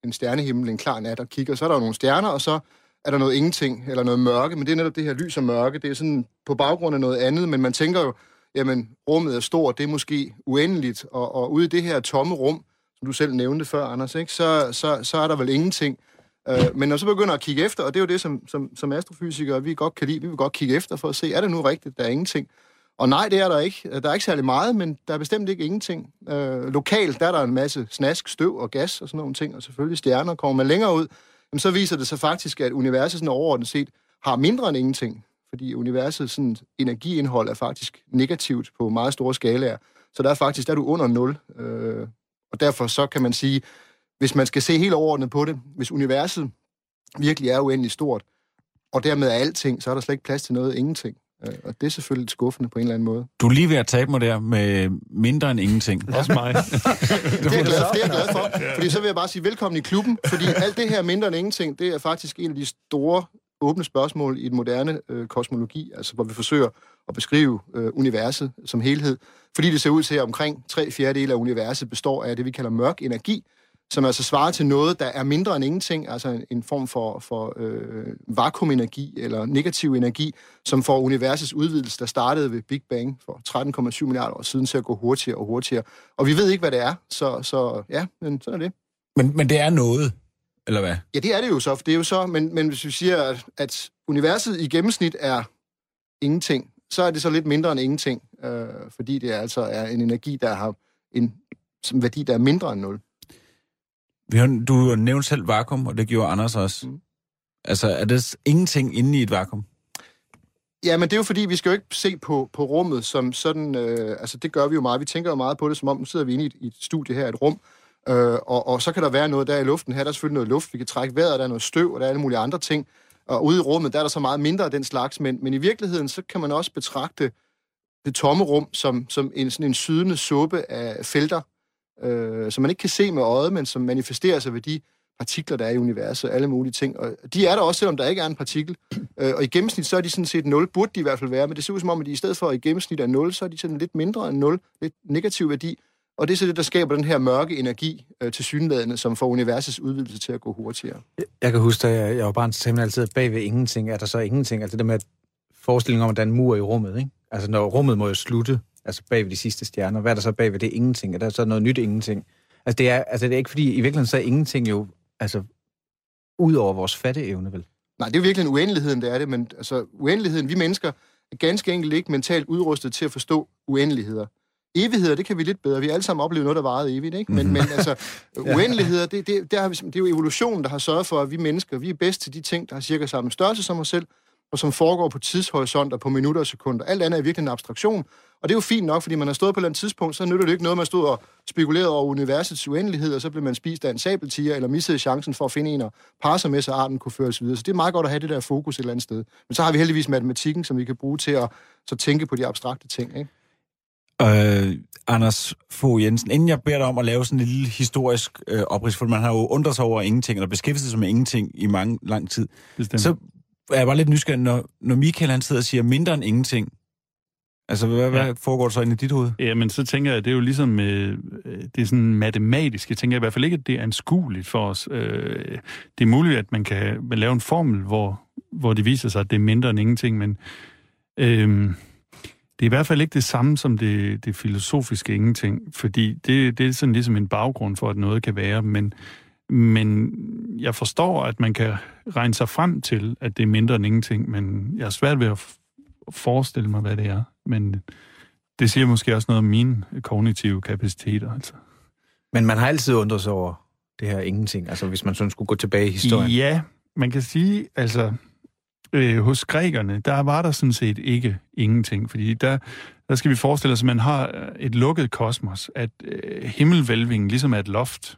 en 0.03 0.13
stjernehimmel 0.13 0.69
en 0.69 0.77
klar 0.77 0.99
nat 0.99 1.19
og 1.19 1.29
kigger, 1.29 1.55
så 1.55 1.65
er 1.65 1.69
der 1.69 1.75
jo 1.75 1.79
nogle 1.79 1.95
stjerner, 1.95 2.29
og 2.29 2.41
så 2.41 2.59
er 3.05 3.11
der 3.11 3.17
noget 3.17 3.33
ingenting, 3.33 3.85
eller 3.89 4.03
noget 4.03 4.19
mørke, 4.19 4.55
men 4.55 4.65
det 4.65 4.71
er 4.71 4.75
netop 4.75 4.95
det 4.95 5.03
her 5.03 5.13
lys 5.13 5.37
og 5.37 5.43
mørke, 5.43 5.79
det 5.79 5.89
er 5.89 5.93
sådan 5.93 6.25
på 6.45 6.55
baggrund 6.55 6.95
af 6.95 7.01
noget 7.01 7.17
andet, 7.17 7.49
men 7.49 7.61
man 7.61 7.73
tænker 7.73 8.01
jo, 8.01 8.13
jamen, 8.55 8.89
rummet 9.09 9.35
er 9.35 9.39
stort, 9.39 9.77
det 9.77 9.83
er 9.83 9.87
måske 9.87 10.33
uendeligt, 10.45 11.05
og, 11.11 11.35
og 11.35 11.51
ude 11.51 11.65
i 11.65 11.67
det 11.67 11.83
her 11.83 11.99
tomme 11.99 12.35
rum, 12.35 12.63
som 12.99 13.05
du 13.05 13.11
selv 13.11 13.33
nævnte 13.33 13.65
før, 13.65 13.85
Anders, 13.85 14.15
ikke, 14.15 14.33
så, 14.33 14.69
så, 14.71 14.99
så 15.03 15.17
er 15.17 15.27
der 15.27 15.35
vel 15.35 15.49
ingenting. 15.49 15.99
Uh, 16.49 16.77
men 16.77 16.89
når 16.89 16.97
så 16.97 17.05
begynder 17.05 17.33
at 17.33 17.41
kigge 17.41 17.65
efter, 17.65 17.83
og 17.83 17.93
det 17.93 17.99
er 17.99 18.01
jo 18.01 18.07
det, 18.07 18.21
som, 18.21 18.47
som, 18.47 18.75
som 18.75 18.91
astrofysikere 18.91 19.63
vi 19.63 19.73
godt 19.73 19.95
kan 19.95 20.07
lide, 20.07 20.21
vi 20.21 20.27
vil 20.27 20.37
godt 20.37 20.53
kigge 20.53 20.75
efter 20.75 20.95
for 20.95 21.09
at 21.09 21.15
se, 21.15 21.33
er 21.33 21.41
det 21.41 21.51
nu 21.51 21.61
rigtigt, 21.61 21.97
der 21.97 22.03
er 22.03 22.07
ingenting? 22.07 22.47
Og 22.97 23.09
nej, 23.09 23.29
det 23.29 23.39
er 23.39 23.47
der 23.47 23.59
ikke. 23.59 23.99
Der 23.99 24.09
er 24.09 24.13
ikke 24.13 24.25
særlig 24.25 24.45
meget, 24.45 24.75
men 24.75 24.97
der 25.07 25.13
er 25.13 25.17
bestemt 25.17 25.49
ikke 25.49 25.65
ingenting. 25.65 26.13
Øh, 26.29 26.63
lokalt 26.63 27.19
der 27.19 27.27
er 27.27 27.31
der 27.31 27.41
en 27.41 27.53
masse 27.53 27.87
snask, 27.91 28.27
støv 28.27 28.57
og 28.57 28.71
gas 28.71 29.01
og 29.01 29.09
sådan 29.09 29.17
nogle 29.17 29.33
ting, 29.33 29.55
og 29.55 29.63
selvfølgelig 29.63 29.97
stjerner. 29.97 30.35
Kommer 30.35 30.57
man 30.63 30.67
længere 30.67 30.95
ud, 30.95 31.07
jamen, 31.51 31.59
så 31.59 31.71
viser 31.71 31.97
det 31.97 32.07
sig 32.07 32.19
faktisk, 32.19 32.61
at 32.61 32.71
universet 32.71 33.19
sådan 33.19 33.27
overordnet 33.27 33.67
set 33.67 33.89
har 34.23 34.35
mindre 34.35 34.69
end 34.69 34.77
ingenting. 34.77 35.25
Fordi 35.49 35.73
universets 35.73 36.33
sådan, 36.33 36.57
energiindhold 36.77 37.49
er 37.49 37.53
faktisk 37.53 38.03
negativt 38.07 38.71
på 38.79 38.89
meget 38.89 39.13
store 39.13 39.33
skalaer. 39.33 39.77
Så 40.13 40.23
der 40.23 40.29
er 40.29 40.33
faktisk, 40.33 40.67
der 40.67 40.73
er 40.73 40.75
du 40.75 40.85
under 40.85 41.07
0. 41.07 41.37
Øh, 41.59 42.07
og 42.51 42.59
derfor 42.59 42.87
så 42.87 43.07
kan 43.07 43.21
man 43.21 43.33
sige, 43.33 43.61
hvis 44.19 44.35
man 44.35 44.45
skal 44.45 44.61
se 44.61 44.77
helt 44.77 44.93
overordnet 44.93 45.29
på 45.29 45.45
det, 45.45 45.59
hvis 45.75 45.91
universet 45.91 46.51
virkelig 47.19 47.49
er 47.49 47.59
uendelig 47.59 47.91
stort, 47.91 48.23
og 48.93 49.03
dermed 49.03 49.27
er 49.27 49.33
alting, 49.33 49.83
så 49.83 49.89
er 49.89 49.93
der 49.93 50.01
slet 50.01 50.13
ikke 50.13 50.23
plads 50.23 50.43
til 50.43 50.53
noget 50.53 50.75
ingenting. 50.75 51.17
Øh, 51.47 51.53
og 51.63 51.75
det 51.81 51.87
er 51.87 51.91
selvfølgelig 51.91 52.29
skuffende 52.29 52.69
på 52.69 52.79
en 52.79 52.83
eller 52.83 52.93
anden 52.93 53.05
måde. 53.05 53.25
Du 53.41 53.47
er 53.47 53.51
lige 53.51 53.69
ved 53.69 53.75
at 53.75 53.87
tabe 53.87 54.11
mig 54.11 54.21
der 54.21 54.39
med 54.39 54.89
mindre 55.09 55.51
end 55.51 55.59
ingenting. 55.59 56.09
Også 56.17 56.33
mig. 56.33 56.53
Det 57.43 57.45
er 57.45 57.55
jeg 57.55 57.65
glad, 57.65 57.79
det 57.93 58.03
er 58.03 58.07
jeg 58.07 58.09
glad 58.09 58.27
for, 58.31 58.51
fordi 58.75 58.89
så 58.89 58.99
vil 58.99 59.07
jeg 59.07 59.15
bare 59.15 59.27
sige 59.27 59.43
velkommen 59.43 59.77
i 59.77 59.81
klubben, 59.81 60.17
fordi 60.27 60.45
alt 60.55 60.77
det 60.77 60.89
her 60.89 61.01
mindre 61.01 61.27
end 61.27 61.35
ingenting, 61.35 61.79
det 61.79 61.87
er 61.87 61.97
faktisk 61.97 62.39
en 62.39 62.49
af 62.49 62.55
de 62.55 62.65
store 62.65 63.23
åbne 63.61 63.83
spørgsmål 63.83 64.37
i 64.39 64.49
den 64.49 64.55
moderne 64.55 64.99
øh, 65.09 65.27
kosmologi, 65.27 65.91
altså 65.97 66.13
hvor 66.13 66.23
vi 66.23 66.33
forsøger 66.33 66.67
at 67.07 67.13
beskrive 67.13 67.59
øh, 67.75 67.91
universet 67.93 68.51
som 68.65 68.81
helhed, 68.81 69.17
fordi 69.55 69.71
det 69.71 69.81
ser 69.81 69.89
ud 69.89 70.03
til, 70.03 70.15
at 70.15 70.21
omkring 70.21 70.63
tre 70.69 70.91
fjerdedele 70.91 71.33
af 71.33 71.37
universet 71.37 71.89
består 71.89 72.23
af 72.23 72.35
det, 72.35 72.45
vi 72.45 72.51
kalder 72.51 72.69
mørk 72.69 73.01
energi, 73.01 73.43
som 73.91 74.05
altså 74.05 74.23
svarer 74.23 74.51
til 74.51 74.65
noget, 74.65 74.99
der 74.99 75.05
er 75.05 75.23
mindre 75.23 75.55
end 75.55 75.65
ingenting, 75.65 76.09
altså 76.09 76.45
en 76.49 76.63
form 76.63 76.87
for, 76.87 77.19
for 77.19 77.53
øh, 77.57 78.05
vakuumenergi 78.27 79.13
eller 79.17 79.45
negativ 79.45 79.93
energi, 79.93 80.33
som 80.65 80.83
får 80.83 80.99
universets 80.99 81.53
udvidelse, 81.53 81.99
der 81.99 82.05
startede 82.05 82.51
ved 82.51 82.61
Big 82.61 82.81
Bang 82.89 83.19
for 83.25 83.41
13,7 84.01 84.05
milliarder 84.05 84.37
år 84.37 84.41
siden, 84.41 84.65
til 84.65 84.77
at 84.77 84.83
gå 84.83 84.95
hurtigere 84.95 85.37
og 85.37 85.45
hurtigere. 85.45 85.83
Og 86.17 86.25
vi 86.25 86.37
ved 86.37 86.49
ikke, 86.49 86.61
hvad 86.61 86.71
det 86.71 86.79
er, 86.79 86.95
så, 87.09 87.41
så 87.41 87.83
ja, 87.89 88.05
men 88.21 88.41
sådan 88.41 88.61
er 88.61 88.65
det. 88.65 88.73
Men, 89.15 89.37
men 89.37 89.49
det 89.49 89.59
er 89.59 89.69
noget, 89.69 90.13
eller 90.67 90.81
hvad? 90.81 90.95
Ja, 91.13 91.19
det 91.19 91.35
er 91.35 91.41
det 91.41 91.49
jo 91.49 91.59
så. 91.59 91.81
Det 91.85 91.91
er 91.91 91.95
jo 91.95 92.03
så 92.03 92.25
men, 92.25 92.55
men 92.55 92.67
hvis 92.67 92.85
vi 92.85 92.91
siger, 92.91 93.35
at 93.57 93.89
universet 94.07 94.61
i 94.61 94.67
gennemsnit 94.67 95.15
er 95.19 95.43
ingenting, 96.21 96.69
så 96.91 97.03
er 97.03 97.11
det 97.11 97.21
så 97.21 97.29
lidt 97.29 97.45
mindre 97.45 97.71
end 97.71 97.79
ingenting, 97.79 98.21
øh, 98.43 98.67
fordi 98.89 99.19
det 99.19 99.31
altså 99.31 99.61
er 99.61 99.87
en 99.87 100.01
energi, 100.01 100.35
der 100.35 100.53
har 100.53 100.75
en 101.11 101.33
som 101.83 102.01
værdi, 102.01 102.23
der 102.23 102.33
er 102.33 102.37
mindre 102.37 102.73
end 102.73 102.81
0 102.81 102.99
du 104.67 104.89
har 104.89 104.95
nævnt 104.95 105.25
selv 105.25 105.47
vakuum, 105.47 105.87
og 105.87 105.97
det 105.97 106.07
gjorde 106.07 106.27
Anders 106.27 106.55
også. 106.55 106.87
Mm. 106.87 106.99
Altså, 107.65 107.87
er 107.87 108.05
det 108.05 108.35
ingenting 108.45 108.97
inde 108.97 109.19
i 109.19 109.21
et 109.21 109.31
vakuum? 109.31 109.65
Ja, 110.85 110.97
men 110.97 111.09
det 111.09 111.13
er 111.13 111.17
jo 111.17 111.23
fordi, 111.23 111.45
vi 111.45 111.55
skal 111.55 111.69
jo 111.69 111.73
ikke 111.73 111.85
se 111.91 112.17
på, 112.17 112.49
på 112.53 112.63
rummet 112.63 113.05
som 113.05 113.33
sådan, 113.33 113.75
øh, 113.75 114.17
altså 114.19 114.37
det 114.37 114.51
gør 114.51 114.67
vi 114.67 114.75
jo 114.75 114.81
meget. 114.81 114.99
Vi 114.99 115.05
tænker 115.05 115.29
jo 115.29 115.35
meget 115.35 115.57
på 115.57 115.69
det, 115.69 115.77
som 115.77 115.87
om 115.87 115.97
nu 115.97 116.05
sidder 116.05 116.25
vi 116.25 116.33
inde 116.33 116.43
i 116.43 116.47
et, 116.47 116.53
i 116.59 116.67
et 116.67 116.75
studie 116.79 117.15
her, 117.15 117.27
et 117.27 117.41
rum, 117.41 117.59
øh, 118.09 118.33
og, 118.33 118.67
og 118.67 118.81
så 118.81 118.91
kan 118.91 119.03
der 119.03 119.09
være 119.09 119.27
noget 119.27 119.47
der 119.47 119.57
i 119.57 119.63
luften. 119.63 119.93
Her 119.93 119.99
er 119.99 120.03
der 120.03 120.11
selvfølgelig 120.11 120.33
noget 120.33 120.49
luft, 120.49 120.73
vi 120.73 120.77
kan 120.77 120.87
trække 120.87 121.15
vejret, 121.15 121.39
der 121.39 121.43
er 121.43 121.47
noget 121.47 121.61
støv, 121.61 121.93
og 121.93 121.99
der 121.99 122.05
er 122.05 122.09
alle 122.09 122.21
mulige 122.21 122.39
andre 122.39 122.59
ting. 122.59 122.87
Og 123.27 123.45
ude 123.45 123.57
i 123.57 123.59
rummet, 123.59 123.93
der 123.93 123.99
er 123.99 124.03
der 124.03 124.09
så 124.09 124.19
meget 124.19 124.39
mindre 124.39 124.65
af 124.65 124.71
den 124.71 124.83
slags, 124.83 125.19
men, 125.19 125.39
men 125.41 125.53
i 125.53 125.57
virkeligheden, 125.57 126.09
så 126.09 126.21
kan 126.29 126.41
man 126.41 126.51
også 126.51 126.71
betragte 126.71 127.31
det 128.05 128.15
tomme 128.15 128.43
rum 128.43 128.67
som, 128.73 129.05
som 129.09 129.31
en, 129.35 129.51
sådan 129.51 129.65
en 129.65 129.73
sydende 129.73 130.17
suppe 130.17 130.71
af 130.71 131.05
felter, 131.05 131.41
øh, 132.03 132.51
som 132.51 132.61
man 132.61 132.69
ikke 132.69 132.79
kan 132.79 132.89
se 132.89 133.11
med 133.11 133.21
øjet, 133.21 133.53
men 133.53 133.65
som 133.65 133.81
manifesterer 133.81 134.39
sig 134.39 134.53
ved 134.53 134.61
de 134.61 134.79
partikler, 135.19 135.57
der 135.57 135.65
er 135.65 135.69
i 135.69 135.77
universet, 135.77 136.29
alle 136.29 136.47
mulige 136.47 136.71
ting. 136.71 136.99
Og 136.99 137.15
de 137.33 137.47
er 137.47 137.55
der 137.55 137.61
også, 137.61 137.79
selvom 137.79 137.97
der 137.97 138.07
ikke 138.07 138.21
er 138.21 138.25
en 138.25 138.35
partikel. 138.35 138.75
Øh, 139.19 139.33
og 139.35 139.43
i 139.43 139.47
gennemsnit, 139.47 139.85
så 139.85 139.97
er 139.97 140.01
de 140.01 140.09
sådan 140.09 140.25
set 140.25 140.45
0, 140.45 140.67
burde 140.67 140.91
de 140.95 140.99
i 140.99 141.03
hvert 141.03 141.19
fald 141.19 141.29
være, 141.29 141.47
men 141.47 141.55
det 141.55 141.63
ser 141.63 141.73
ud 141.73 141.79
som 141.79 141.89
om, 141.89 141.99
at 141.99 142.05
de 142.05 142.11
i 142.11 142.15
stedet 142.15 142.37
for 142.37 142.49
at 142.49 142.55
i 142.55 142.57
gennemsnit 142.57 142.99
er 142.99 143.07
0, 143.07 143.33
så 143.33 143.45
er 143.45 143.49
de 143.49 143.57
sådan 143.57 143.77
lidt 143.77 143.95
mindre 143.95 144.29
end 144.29 144.37
0, 144.37 144.59
lidt 144.81 144.93
negativ 145.03 145.49
værdi. 145.49 145.79
Og 146.17 146.27
det 146.27 146.33
er 146.33 146.37
så 146.37 146.45
det, 146.45 146.55
der 146.55 146.61
skaber 146.61 146.95
den 146.95 147.03
her 147.03 147.17
mørke 147.17 147.57
energi 147.57 148.05
øh, 148.23 148.31
til 148.31 148.45
synlædende, 148.45 148.97
som 148.97 149.15
får 149.15 149.27
universets 149.27 149.79
udvidelse 149.79 150.19
til 150.19 150.31
at 150.31 150.41
gå 150.41 150.53
hurtigere. 150.53 151.01
Jeg 151.41 151.51
kan 151.51 151.61
huske, 151.61 151.87
at 151.87 152.09
jeg, 152.09 152.17
jeg 152.17 152.25
var 152.25 152.31
barn, 152.31 152.53
så 152.53 152.69
man 152.69 152.79
altid 152.79 153.07
bag 153.15 153.31
ved 153.31 153.41
ingenting, 153.41 153.89
er 153.89 153.97
der 153.97 154.05
så 154.05 154.19
ingenting. 154.19 154.61
Altså 154.61 154.77
det 154.77 154.79
der 154.79 154.85
med 154.85 154.99
forestillingen 155.55 156.03
om, 156.03 156.09
at 156.09 156.17
der 156.17 156.23
er 156.23 156.27
en 156.27 156.31
mur 156.31 156.55
i 156.55 156.61
rummet, 156.61 156.97
ikke? 156.97 157.09
Altså 157.31 157.51
når 157.51 157.65
rummet 157.65 157.97
må 157.97 158.07
jo 158.07 158.13
slutte, 158.13 158.59
altså 158.85 159.01
bag 159.09 159.23
ved 159.23 159.31
de 159.31 159.35
sidste 159.35 159.65
stjerner, 159.65 160.01
hvad 160.01 160.11
er 160.11 160.15
der 160.15 160.21
så 160.21 160.31
bag 160.31 160.51
ved 160.51 160.59
det 160.59 160.73
ingenting? 160.73 161.15
Er 161.15 161.19
der 161.19 161.29
så 161.29 161.45
noget 161.45 161.63
nyt 161.63 161.77
ingenting? 161.77 162.25
Altså 162.65 162.75
det 162.75 162.89
er, 162.89 163.03
altså 163.03 163.27
det 163.27 163.33
er 163.33 163.37
ikke 163.37 163.49
fordi, 163.49 163.73
i 163.73 163.81
virkeligheden 163.81 164.07
så 164.07 164.17
er 164.17 164.21
ingenting 164.21 164.69
jo, 164.69 164.87
altså 165.19 165.43
ud 166.39 166.53
over 166.53 166.73
vores 166.73 166.95
fatteevne, 166.95 167.51
vel? 167.51 167.65
Nej, 167.99 168.09
det 168.09 168.15
er 168.15 168.19
jo 168.19 168.23
virkelig 168.23 168.45
en 168.45 168.53
uendeligheden, 168.53 169.01
det 169.01 169.13
er 169.13 169.17
det, 169.17 169.29
men 169.29 169.47
altså 169.57 169.85
uendeligheden, 169.93 170.49
vi 170.49 170.55
mennesker 170.55 170.91
er 171.31 171.35
ganske 171.35 171.71
enkelt 171.71 171.93
ikke 171.93 172.11
mentalt 172.11 172.45
udrustet 172.45 172.93
til 172.93 173.05
at 173.05 173.11
forstå 173.11 173.47
uendeligheder. 173.67 174.25
Evigheder, 174.75 175.15
det 175.15 175.25
kan 175.25 175.37
vi 175.37 175.43
lidt 175.43 175.61
bedre. 175.61 175.79
Vi 175.79 175.87
har 175.87 175.93
alle 175.93 176.03
sammen 176.03 176.23
oplevet 176.23 176.43
noget, 176.43 176.55
der 176.55 176.61
varede 176.61 176.97
evigt, 176.97 177.15
ikke? 177.15 177.31
Men, 177.31 177.53
men 177.53 177.61
altså, 177.77 177.95
uendeligheder, 178.37 179.05
det, 179.05 179.27
det, 179.27 179.51
det, 179.51 179.59
har 179.59 179.69
vi, 179.69 179.75
det 179.75 179.95
er 179.95 179.99
jo 179.99 180.05
evolutionen, 180.05 180.63
der 180.63 180.69
har 180.69 180.77
sørget 180.77 181.05
for, 181.05 181.21
at 181.21 181.31
vi 181.31 181.37
mennesker, 181.37 181.77
vi 181.77 181.89
er 181.89 181.93
bedst 181.93 182.21
til 182.21 182.33
de 182.33 182.41
ting, 182.41 182.69
der 182.69 182.75
har 182.75 182.81
cirka 182.81 183.05
samme 183.05 183.31
størrelse 183.31 183.63
som 183.63 183.79
os 183.79 183.87
selv, 183.87 184.07
og 184.53 184.59
som 184.59 184.71
foregår 184.71 185.09
på 185.09 185.19
tidshorisonter, 185.19 185.97
på 185.97 186.09
minutter 186.09 186.41
og 186.41 186.47
sekunder. 186.47 186.85
Alt 186.85 187.03
andet 187.03 187.17
er 187.17 187.23
virkelig 187.23 187.43
en 187.43 187.47
abstraktion, 187.47 188.05
og 188.41 188.49
det 188.49 188.53
er 188.53 188.57
jo 188.57 188.61
fint 188.61 188.85
nok, 188.85 189.01
fordi 189.01 189.15
man 189.15 189.27
har 189.27 189.33
stået 189.33 189.53
på 189.53 189.59
et 189.59 189.61
eller 189.61 189.67
andet 189.67 189.79
tidspunkt, 189.79 190.15
så 190.15 190.25
nytter 190.25 190.45
det 190.45 190.51
ikke 190.51 190.63
noget, 190.63 190.77
man 190.77 190.85
stod 190.85 191.05
og 191.05 191.23
spekulerede 191.49 191.89
over 191.89 192.03
universets 192.03 192.67
uendelighed, 192.67 193.15
og 193.15 193.21
så 193.21 193.29
blev 193.29 193.43
man 193.43 193.55
spist 193.55 193.85
af 193.85 193.91
en 193.91 193.99
sabeltiger, 193.99 194.55
eller 194.55 194.67
missede 194.67 194.99
chancen 194.99 195.33
for 195.33 195.45
at 195.45 195.51
finde 195.51 195.71
en 195.71 195.81
og 195.81 195.93
parre 196.23 196.39
sig 196.39 196.51
med, 196.51 196.61
så 196.61 196.71
arten 196.71 196.99
kunne 196.99 197.11
føres 197.11 197.41
videre. 197.41 197.57
Så 197.57 197.63
det 197.63 197.71
er 197.71 197.75
meget 197.75 197.93
godt 197.93 198.05
at 198.05 198.09
have 198.09 198.19
det 198.19 198.29
der 198.29 198.39
fokus 198.39 198.75
et 198.75 198.79
eller 198.79 198.91
andet 198.91 199.03
sted. 199.03 199.23
Men 199.49 199.55
så 199.55 199.63
har 199.63 199.71
vi 199.71 199.77
heldigvis 199.77 200.09
matematikken, 200.09 200.63
som 200.63 200.77
vi 200.77 200.85
kan 200.85 200.95
bruge 200.95 201.17
til 201.17 201.31
at 201.31 201.49
så 201.87 201.95
tænke 201.95 202.25
på 202.25 202.35
de 202.35 202.47
abstrakte 202.47 202.87
ting. 202.87 203.17
Ikke? 203.17 203.29
Øh, 204.21 204.77
Anders 205.07 205.53
Fogh 205.71 206.03
Jensen, 206.03 206.31
inden 206.31 206.49
jeg 206.49 206.61
beder 206.61 206.77
dig 206.77 206.87
om 206.87 206.97
at 206.97 207.05
lave 207.05 207.25
sådan 207.25 207.39
en 207.39 207.45
lille 207.45 207.67
historisk 207.67 208.31
øh, 208.47 208.61
oprids, 208.61 208.95
for 208.95 209.05
man 209.05 209.21
har 209.21 209.29
jo 209.29 209.47
undret 209.47 209.75
sig 209.75 209.85
over 209.85 210.01
ingenting, 210.01 210.37
eller 210.37 210.47
beskæftiget 210.47 210.89
sig 210.91 210.99
med 210.99 211.09
ingenting 211.09 211.51
i 211.53 211.67
mange 211.67 211.99
lang 212.01 212.29
tid, 212.29 212.47
Bestemt. 212.77 213.01
så 213.01 213.15
er 213.71 213.77
jeg 213.77 213.87
bare 213.87 213.97
lidt 213.97 214.09
nysgerrig, 214.09 214.39
når, 214.39 214.69
når 214.81 214.95
Michael 214.95 215.31
han 215.31 215.41
sidder 215.41 215.59
og 215.59 215.63
siger 215.63 215.83
mindre 215.83 216.13
end 216.13 216.23
ingenting, 216.23 216.69
altså 217.69 217.87
hvad, 217.87 217.97
ja. 217.99 218.09
hvad 218.09 218.35
foregår 218.35 218.63
der 218.63 218.69
så 218.69 218.81
inde 218.81 218.93
i 218.93 218.95
dit 218.95 219.11
hoved? 219.11 219.31
Ja, 219.39 219.53
men 219.53 219.69
så 219.69 219.85
tænker 219.85 220.11
jeg, 220.11 220.17
at 220.17 220.25
det 220.25 220.31
er 220.31 220.35
jo 220.35 220.41
ligesom, 220.41 220.79
øh, 220.79 221.17
det 221.75 221.81
er 221.81 221.85
sådan 221.85 222.13
matematisk. 222.13 222.89
Jeg 222.89 222.97
tænker 222.97 223.17
i 223.17 223.19
hvert 223.19 223.33
fald 223.33 223.45
ikke, 223.45 223.57
at 223.57 223.67
det 223.67 223.75
er 223.75 223.83
anskueligt 223.83 224.47
for 224.47 224.69
os. 224.69 224.87
Øh, 224.91 225.57
det 225.97 226.03
er 226.03 226.05
muligt, 226.05 226.37
at 226.37 226.51
man 226.51 226.63
kan 226.63 227.09
lave 227.11 227.33
en 227.33 227.41
formel, 227.41 227.81
hvor, 227.81 228.21
hvor 228.51 228.73
det 228.73 228.85
viser 228.85 229.09
sig, 229.09 229.19
at 229.19 229.29
det 229.29 229.35
er 229.35 229.39
mindre 229.39 229.69
end 229.69 229.79
ingenting, 229.79 230.17
men 230.17 230.37
øh, 231.19 231.73
det 232.59 232.65
er 232.65 232.65
i 232.65 232.75
hvert 232.75 232.87
fald 232.87 233.01
ikke 233.01 233.13
det 233.13 233.23
samme 233.23 233.57
som 233.57 233.77
det, 233.77 234.25
det 234.25 234.35
filosofiske 234.35 235.15
ingenting, 235.15 235.61
fordi 235.75 236.13
det, 236.13 236.57
det 236.57 236.67
er 236.67 236.71
sådan 236.71 236.93
ligesom 236.93 237.17
en 237.17 237.27
baggrund 237.27 237.75
for, 237.75 237.89
at 237.89 237.97
noget 237.97 238.23
kan 238.23 238.35
være, 238.35 238.61
men, 238.61 238.93
men 239.49 240.13
jeg 240.59 240.75
forstår, 240.75 241.23
at 241.23 241.39
man 241.39 241.53
kan 241.53 241.73
regne 242.15 242.33
sig 242.33 242.49
frem 242.49 242.81
til, 242.81 243.17
at 243.21 243.37
det 243.37 243.43
er 243.43 243.47
mindre 243.47 243.75
end 243.75 243.85
ingenting, 243.85 244.29
men 244.29 244.73
jeg 244.77 244.85
er 244.85 244.89
svært 244.89 245.19
ved 245.19 245.27
at 245.27 245.57
forestille 246.11 246.69
mig, 246.69 246.81
hvad 246.81 246.97
det 246.97 247.05
er. 247.05 247.23
Men 247.45 247.83
det 248.59 248.71
siger 248.71 248.87
måske 248.87 249.15
også 249.15 249.25
noget 249.29 249.37
om 249.37 249.43
mine 249.43 249.85
kognitive 250.01 250.61
kapaciteter. 250.61 251.31
Altså. 251.31 251.53
Men 252.33 252.45
man 252.45 252.57
har 252.57 252.67
altid 252.67 252.93
undret 252.93 253.21
sig 253.21 253.31
over 253.31 253.67
det 253.99 254.07
her 254.07 254.19
ingenting, 254.19 254.69
altså 254.69 254.87
hvis 254.87 255.05
man 255.05 255.15
sådan 255.15 255.31
skulle 255.31 255.47
gå 255.47 255.55
tilbage 255.55 255.87
i 255.87 255.91
historien. 255.91 256.31
Ja, 256.31 256.61
man 256.95 257.11
kan 257.11 257.21
sige, 257.21 257.67
altså 257.75 258.13
øh, 258.93 259.23
hos 259.23 259.45
grækerne, 259.45 259.99
der 259.99 260.19
var 260.19 260.41
der 260.41 260.51
sådan 260.51 260.73
set 260.73 260.97
ikke 260.97 261.37
ingenting, 261.53 262.09
fordi 262.09 262.33
der, 262.33 262.57
der 263.09 263.15
skal 263.15 263.31
vi 263.31 263.35
forestille 263.35 263.73
os, 263.73 263.81
at 263.81 263.85
man 263.85 263.99
har 263.99 264.51
et 264.59 264.75
lukket 264.75 265.11
kosmos, 265.11 265.71
at 265.75 265.89
øh, 266.03 266.43
himmelvælvingen 266.43 267.29
ligesom 267.29 267.53
er 267.53 267.59
et 267.59 267.67
loft, 267.67 268.17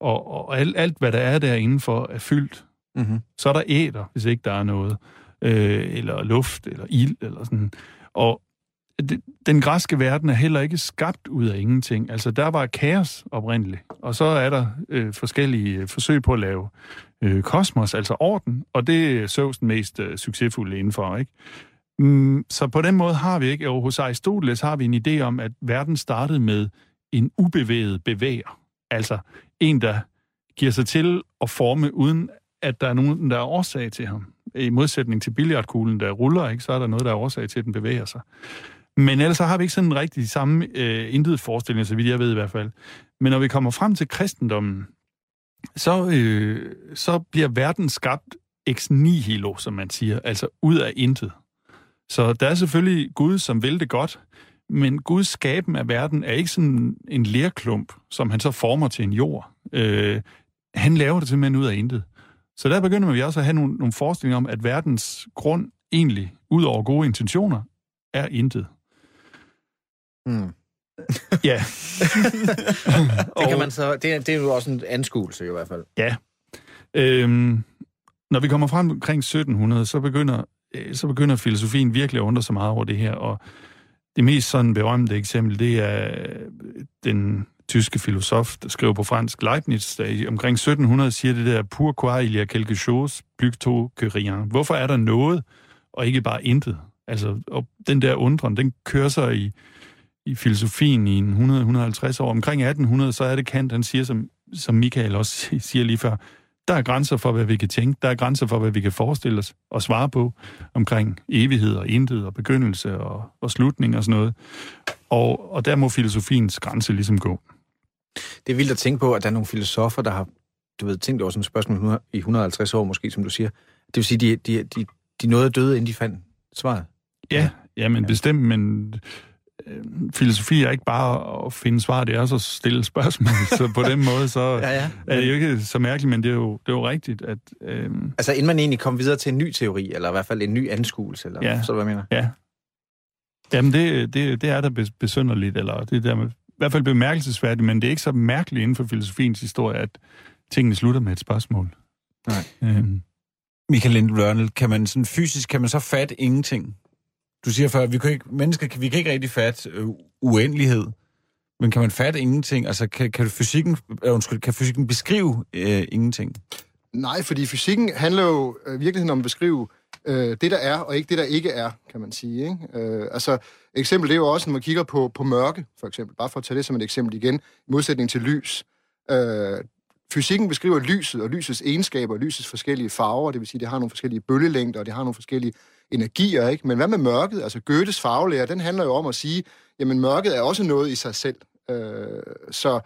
og, 0.00 0.26
og 0.26 0.58
alt, 0.58 0.76
alt, 0.76 0.98
hvad 0.98 1.12
der 1.12 1.18
er 1.18 1.38
derindenfor, 1.38 2.10
er 2.10 2.18
fyldt. 2.18 2.64
Mm-hmm. 2.94 3.20
Så 3.38 3.48
er 3.48 3.52
der 3.52 3.62
æder, 3.66 4.04
hvis 4.12 4.24
ikke 4.24 4.42
der 4.44 4.52
er 4.52 4.62
noget, 4.62 4.96
øh, 5.42 5.98
eller 5.98 6.22
luft, 6.22 6.66
eller 6.66 6.86
ild, 6.88 7.16
eller 7.20 7.44
sådan. 7.44 7.72
Og 8.14 8.42
det, 8.98 9.20
den 9.46 9.60
græske 9.60 9.98
verden 9.98 10.28
er 10.28 10.34
heller 10.34 10.60
ikke 10.60 10.78
skabt 10.78 11.28
ud 11.28 11.46
af 11.46 11.58
ingenting. 11.58 12.10
Altså, 12.10 12.30
der 12.30 12.48
var 12.48 12.66
kaos 12.66 13.24
oprindeligt, 13.30 13.82
og 14.02 14.14
så 14.14 14.24
er 14.24 14.50
der 14.50 14.66
øh, 14.88 15.12
forskellige 15.14 15.88
forsøg 15.88 16.22
på 16.22 16.32
at 16.32 16.40
lave 16.40 16.68
øh, 17.22 17.42
kosmos, 17.42 17.94
altså 17.94 18.16
orden, 18.20 18.64
og 18.72 18.86
det 18.86 19.22
er 19.22 19.26
Zeus 19.26 19.58
den 19.58 19.68
mest 19.68 20.00
øh, 20.00 20.16
succesfulde 20.16 20.78
indenfor, 20.78 21.16
ikke? 21.16 21.32
Mm, 21.98 22.44
så 22.50 22.66
på 22.66 22.82
den 22.82 22.94
måde 22.94 23.14
har 23.14 23.38
vi 23.38 23.46
ikke, 23.46 23.70
og 23.70 23.82
hos 23.82 23.98
Aristoteles 23.98 24.60
har 24.60 24.76
vi 24.76 24.84
en 24.84 25.02
idé 25.06 25.20
om, 25.20 25.40
at 25.40 25.52
verden 25.60 25.96
startede 25.96 26.40
med 26.40 26.68
en 27.12 27.30
ubevæget 27.38 28.04
bevæger. 28.04 28.60
Altså 28.90 29.18
en, 29.60 29.80
der 29.80 30.00
giver 30.56 30.72
sig 30.72 30.86
til 30.86 31.22
at 31.40 31.50
forme, 31.50 31.94
uden 31.94 32.30
at 32.62 32.80
der 32.80 32.88
er 32.88 32.92
nogen, 32.92 33.30
der 33.30 33.36
er 33.36 33.44
årsag 33.44 33.92
til 33.92 34.06
ham. 34.06 34.32
I 34.54 34.70
modsætning 34.70 35.22
til 35.22 35.30
billiardkuglen, 35.30 36.00
der 36.00 36.10
ruller, 36.10 36.48
ikke, 36.48 36.64
så 36.64 36.72
er 36.72 36.78
der 36.78 36.86
noget, 36.86 37.04
der 37.04 37.10
er 37.10 37.16
årsag 37.16 37.48
til, 37.48 37.58
at 37.58 37.64
den 37.64 37.72
bevæger 37.72 38.04
sig. 38.04 38.20
Men 38.96 39.20
ellers 39.20 39.36
så 39.36 39.44
har 39.44 39.58
vi 39.58 39.64
ikke 39.64 39.74
sådan 39.74 39.90
en 39.90 39.96
rigtig 39.96 40.28
samme 40.28 40.66
øh, 40.74 41.14
intet 41.14 41.40
forestilling, 41.40 41.86
så 41.86 41.94
vidt 41.94 42.08
jeg 42.08 42.18
ved 42.18 42.30
i 42.30 42.34
hvert 42.34 42.50
fald. 42.50 42.70
Men 43.20 43.30
når 43.30 43.38
vi 43.38 43.48
kommer 43.48 43.70
frem 43.70 43.94
til 43.94 44.08
kristendommen, 44.08 44.86
så, 45.76 46.10
øh, 46.10 46.74
så 46.94 47.18
bliver 47.18 47.48
verden 47.48 47.88
skabt 47.88 48.36
ex 48.66 48.90
nihilo, 48.90 49.56
som 49.56 49.72
man 49.72 49.90
siger, 49.90 50.20
altså 50.24 50.48
ud 50.62 50.78
af 50.78 50.92
intet. 50.96 51.32
Så 52.10 52.32
der 52.32 52.48
er 52.48 52.54
selvfølgelig 52.54 53.14
Gud, 53.14 53.38
som 53.38 53.62
vil 53.62 53.80
det 53.80 53.88
godt, 53.88 54.20
men 54.68 55.02
Guds 55.02 55.28
skaben 55.28 55.76
af 55.76 55.88
verden 55.88 56.24
er 56.24 56.32
ikke 56.32 56.50
sådan 56.50 56.96
en 57.08 57.22
lerklump, 57.22 57.92
som 58.10 58.30
han 58.30 58.40
så 58.40 58.50
former 58.50 58.88
til 58.88 59.02
en 59.02 59.12
jord. 59.12 59.50
Øh, 59.72 60.22
han 60.74 60.96
laver 60.96 61.20
det 61.20 61.28
simpelthen 61.28 61.56
ud 61.56 61.66
af 61.66 61.74
intet. 61.74 62.02
Så 62.56 62.68
der 62.68 62.80
begynder 62.80 63.12
vi 63.12 63.22
også 63.22 63.40
at 63.40 63.44
have 63.44 63.54
nogle, 63.54 63.74
nogle 63.74 63.92
forestillinger 63.92 64.36
om, 64.36 64.46
at 64.46 64.64
verdens 64.64 65.28
grund 65.34 65.70
egentlig, 65.92 66.34
ud 66.50 66.64
over 66.64 66.82
gode 66.82 67.06
intentioner, 67.06 67.62
er 68.14 68.26
intet. 68.26 68.66
Mm. 70.26 70.54
Ja. 71.44 71.58
det 73.38 73.48
kan 73.48 73.58
man 73.58 73.70
så, 73.70 73.96
det, 73.96 74.14
er, 74.14 74.18
det 74.18 74.28
er 74.28 74.38
jo 74.38 74.54
også 74.54 74.70
en 74.70 74.82
anskuelse 74.88 75.46
i 75.46 75.50
hvert 75.50 75.68
fald. 75.68 75.84
Ja. 75.98 76.16
Øhm, 76.94 77.64
når 78.30 78.40
vi 78.40 78.48
kommer 78.48 78.66
frem 78.66 78.90
omkring 78.90 79.18
1700, 79.18 79.86
så 79.86 80.00
begynder 80.00 80.44
øh, 80.74 80.94
så 80.94 81.06
begynder 81.06 81.36
filosofien 81.36 81.94
virkelig 81.94 82.20
at 82.20 82.24
undre 82.24 82.42
sig 82.42 82.54
meget 82.54 82.70
over 82.70 82.84
det 82.84 82.96
her, 82.96 83.12
og 83.12 83.38
det 84.16 84.24
mest 84.24 84.50
sådan 84.50 84.74
berømte 84.74 85.16
eksempel, 85.16 85.58
det 85.58 85.80
er 85.80 86.10
øh, 86.10 86.46
den 87.04 87.46
tyske 87.68 87.98
filosof, 87.98 88.56
der 88.56 88.68
skriver 88.68 88.92
på 88.92 89.02
fransk 89.02 89.42
Leibniz, 89.42 89.96
der 89.96 90.28
omkring 90.28 90.54
1700 90.54 91.10
siger 91.10 91.34
det 91.34 91.46
der, 91.46 91.62
pourquoi 91.62 92.24
il 92.24 92.34
y 92.34 92.38
a 92.38 92.44
quelque 92.44 92.74
chose, 92.74 93.22
plutôt 93.42 93.92
que 93.96 94.08
rien. 94.08 94.50
Hvorfor 94.50 94.74
er 94.74 94.86
der 94.86 94.96
noget, 94.96 95.44
og 95.92 96.06
ikke 96.06 96.22
bare 96.22 96.44
intet? 96.44 96.78
Altså, 97.08 97.40
og 97.46 97.66
den 97.86 98.02
der 98.02 98.14
undren, 98.14 98.56
den 98.56 98.72
kører 98.84 99.08
sig 99.08 99.36
i, 99.36 99.52
i 100.26 100.34
filosofien 100.34 101.06
i 101.06 101.20
100-150 101.20 102.22
år. 102.22 102.30
Omkring 102.30 102.62
1800, 102.62 103.12
så 103.12 103.24
er 103.24 103.36
det 103.36 103.46
Kant, 103.46 103.72
han 103.72 103.82
siger, 103.82 104.04
som, 104.04 104.28
som 104.54 104.74
Michael 104.74 105.14
også 105.14 105.48
siger 105.58 105.84
lige 105.84 105.98
før, 105.98 106.16
der 106.68 106.74
er 106.74 106.82
grænser 106.82 107.16
for, 107.16 107.32
hvad 107.32 107.44
vi 107.44 107.56
kan 107.56 107.68
tænke, 107.68 107.98
der 108.02 108.08
er 108.08 108.14
grænser 108.14 108.46
for, 108.46 108.58
hvad 108.58 108.70
vi 108.70 108.80
kan 108.80 108.92
forestille 108.92 109.38
os 109.38 109.54
og 109.70 109.82
svare 109.82 110.08
på 110.08 110.32
omkring 110.74 111.20
evighed 111.28 111.74
og 111.74 111.88
intet 111.88 112.26
og 112.26 112.34
begyndelse 112.34 112.98
og, 112.98 113.24
og 113.40 113.50
slutning 113.50 113.96
og 113.96 114.04
sådan 114.04 114.18
noget. 114.18 114.34
Og, 115.10 115.52
og 115.52 115.64
der 115.64 115.76
må 115.76 115.88
filosofiens 115.88 116.60
grænse 116.60 116.92
ligesom 116.92 117.18
gå. 117.18 117.40
Det 118.46 118.52
er 118.52 118.56
vildt 118.56 118.70
at 118.70 118.78
tænke 118.78 118.98
på, 118.98 119.14
at 119.14 119.22
der 119.22 119.28
er 119.28 119.32
nogle 119.32 119.46
filosofer, 119.46 120.02
der 120.02 120.10
har 120.10 120.28
du 120.80 120.86
ved, 120.86 120.96
tænkt 120.96 121.22
over 121.22 121.30
sådan 121.30 121.40
et 121.40 121.46
spørgsmål 121.46 122.00
i 122.12 122.18
150 122.18 122.74
år 122.74 122.84
måske, 122.84 123.10
som 123.10 123.22
du 123.22 123.30
siger. 123.30 123.48
Det 123.86 123.96
vil 123.96 124.04
sige, 124.04 124.18
de, 124.18 124.36
de, 124.36 124.62
de, 124.62 124.86
de 125.22 125.26
nåede 125.26 125.50
døde, 125.50 125.76
inden 125.76 125.86
de 125.86 125.94
fandt 125.94 126.20
svaret. 126.56 126.84
Ja, 127.30 127.50
ja 127.76 127.88
men 127.88 128.02
ja. 128.02 128.06
bestemt, 128.06 128.42
men 128.42 128.94
øh, 129.66 129.84
filosofi 130.14 130.62
er 130.62 130.70
ikke 130.70 130.84
bare 130.84 131.46
at 131.46 131.52
finde 131.52 131.80
svar, 131.80 132.04
det 132.04 132.14
er 132.14 132.20
også 132.20 132.34
at 132.34 132.40
stille 132.40 132.84
spørgsmål. 132.84 133.34
så 133.58 133.70
på 133.74 133.82
den 133.82 134.04
måde, 134.04 134.28
så 134.28 134.40
ja, 134.40 134.70
ja. 134.70 134.90
er 135.06 135.16
det 135.16 135.28
jo 135.28 135.34
ikke 135.34 135.60
så 135.60 135.78
mærkeligt, 135.78 136.10
men 136.10 136.22
det 136.22 136.28
er 136.28 136.34
jo, 136.34 136.52
det 136.52 136.72
er 136.72 136.76
jo 136.76 136.88
rigtigt, 136.88 137.22
at... 137.22 137.38
Øh... 137.62 137.90
Altså 138.18 138.32
inden 138.32 138.46
man 138.46 138.58
egentlig 138.58 138.78
kom 138.78 138.98
videre 138.98 139.16
til 139.16 139.32
en 139.32 139.38
ny 139.38 139.52
teori, 139.52 139.92
eller 139.92 140.08
i 140.08 140.12
hvert 140.12 140.26
fald 140.26 140.42
en 140.42 140.54
ny 140.54 140.70
anskuelse, 140.70 141.28
eller 141.28 141.40
ja. 141.42 141.62
så 141.62 141.72
hvad 141.72 141.84
jeg 141.84 141.88
mener? 141.88 142.04
Ja. 142.10 142.28
Jamen, 143.52 143.72
det, 143.72 144.14
det, 144.14 144.40
det 144.40 144.50
er 144.50 144.60
da 144.60 144.70
besynderligt, 145.00 145.56
eller 145.56 145.84
det 145.84 146.02
der 146.04 146.14
med, 146.14 146.26
i 146.48 146.54
hvert 146.56 146.72
fald 146.72 146.82
bemærkelsesværdigt, 146.82 147.64
men 147.64 147.82
det 147.82 147.88
er 147.88 147.90
ikke 147.90 148.02
så 148.02 148.12
mærkeligt 148.12 148.62
inden 148.62 148.76
for 148.76 148.84
filosofiens 148.84 149.40
historie, 149.40 149.78
at 149.78 149.98
tingene 150.50 150.74
slutter 150.74 151.00
med 151.00 151.12
et 151.12 151.20
spørgsmål. 151.20 151.74
Nej. 152.28 152.44
Øhm. 152.62 153.02
Michael 153.68 153.94
Lindblørnel, 153.94 154.50
kan 154.50 154.70
man 154.70 154.86
sådan 154.86 155.04
fysisk, 155.04 155.48
kan 155.48 155.60
man 155.60 155.68
så 155.68 155.78
fatte 155.78 156.20
ingenting? 156.20 156.76
Du 157.46 157.50
siger 157.50 157.68
før, 157.68 157.86
vi 157.86 157.98
kan 157.98 158.10
ikke, 158.10 158.24
mennesker, 158.30 158.78
vi 158.78 158.88
kan 158.88 158.98
ikke 158.98 159.10
rigtig 159.10 159.30
fatte 159.30 159.70
øh, 159.70 159.86
uendelighed, 160.22 160.86
men 161.60 161.70
kan 161.70 161.80
man 161.82 161.90
fatte 161.90 162.20
ingenting? 162.20 162.66
Altså, 162.66 162.86
kan, 162.86 163.12
kan, 163.12 163.30
fysikken, 163.30 163.76
øh, 164.04 164.14
undskyld, 164.14 164.40
kan 164.40 164.54
fysikken 164.54 164.86
beskrive 164.86 165.44
øh, 165.52 165.84
ingenting? 165.92 166.36
Nej, 166.92 167.22
fordi 167.22 167.46
fysikken 167.46 167.90
handler 167.94 168.22
jo 168.22 168.58
øh, 168.66 168.80
virkeligheden 168.80 169.10
om 169.10 169.18
at 169.18 169.22
beskrive 169.22 169.68
øh, 170.04 170.36
det, 170.40 170.50
der 170.50 170.56
er, 170.56 170.78
og 170.78 170.96
ikke 170.96 171.08
det, 171.08 171.18
der 171.18 171.24
ikke 171.24 171.50
er, 171.50 171.70
kan 171.90 172.00
man 172.00 172.12
sige. 172.12 172.42
Ikke? 172.42 172.58
Øh, 172.74 173.08
altså, 173.12 173.38
eksempel 173.74 174.08
det 174.08 174.14
er 174.14 174.18
jo 174.18 174.28
også, 174.28 174.50
når 174.50 174.52
man 174.52 174.62
kigger 174.62 174.82
på, 174.82 175.10
på 175.14 175.22
mørke, 175.22 175.66
for 175.80 175.86
eksempel. 175.86 176.16
Bare 176.16 176.28
for 176.28 176.38
at 176.38 176.44
tage 176.44 176.56
det 176.56 176.64
som 176.64 176.76
et 176.76 176.82
eksempel 176.82 177.14
igen, 177.14 177.34
i 177.68 177.72
modsætning 177.72 178.10
til 178.10 178.20
lys. 178.20 178.64
Øh, 179.10 179.58
fysikken 180.12 180.48
beskriver 180.48 180.78
lyset 180.78 181.22
og 181.22 181.30
lysets 181.30 181.62
egenskaber, 181.62 182.14
og 182.14 182.20
lysets 182.20 182.48
forskellige 182.48 182.90
farver, 182.90 183.30
det 183.30 183.40
vil 183.40 183.48
sige, 183.48 183.60
det 183.60 183.68
har 183.68 183.78
nogle 183.78 183.90
forskellige 183.90 184.20
bølgelængder, 184.20 184.80
og 184.80 184.86
det 184.86 184.94
har 184.94 185.02
nogle 185.02 185.14
forskellige 185.14 185.52
energier, 185.90 186.48
ikke? 186.48 186.68
Men 186.68 186.76
hvad 186.76 186.88
med 186.88 186.98
mørket? 186.98 187.42
Altså 187.42 187.60
Goethes 187.60 188.00
faglærer, 188.00 188.46
den 188.46 188.60
handler 188.60 188.84
jo 188.84 188.94
om 188.94 189.06
at 189.06 189.14
sige, 189.14 189.44
jamen 189.78 190.00
mørket 190.00 190.36
er 190.36 190.40
også 190.40 190.62
noget 190.62 190.90
i 190.90 190.94
sig 190.94 191.14
selv. 191.14 191.36
Øh, 191.70 192.22
så 192.50 192.80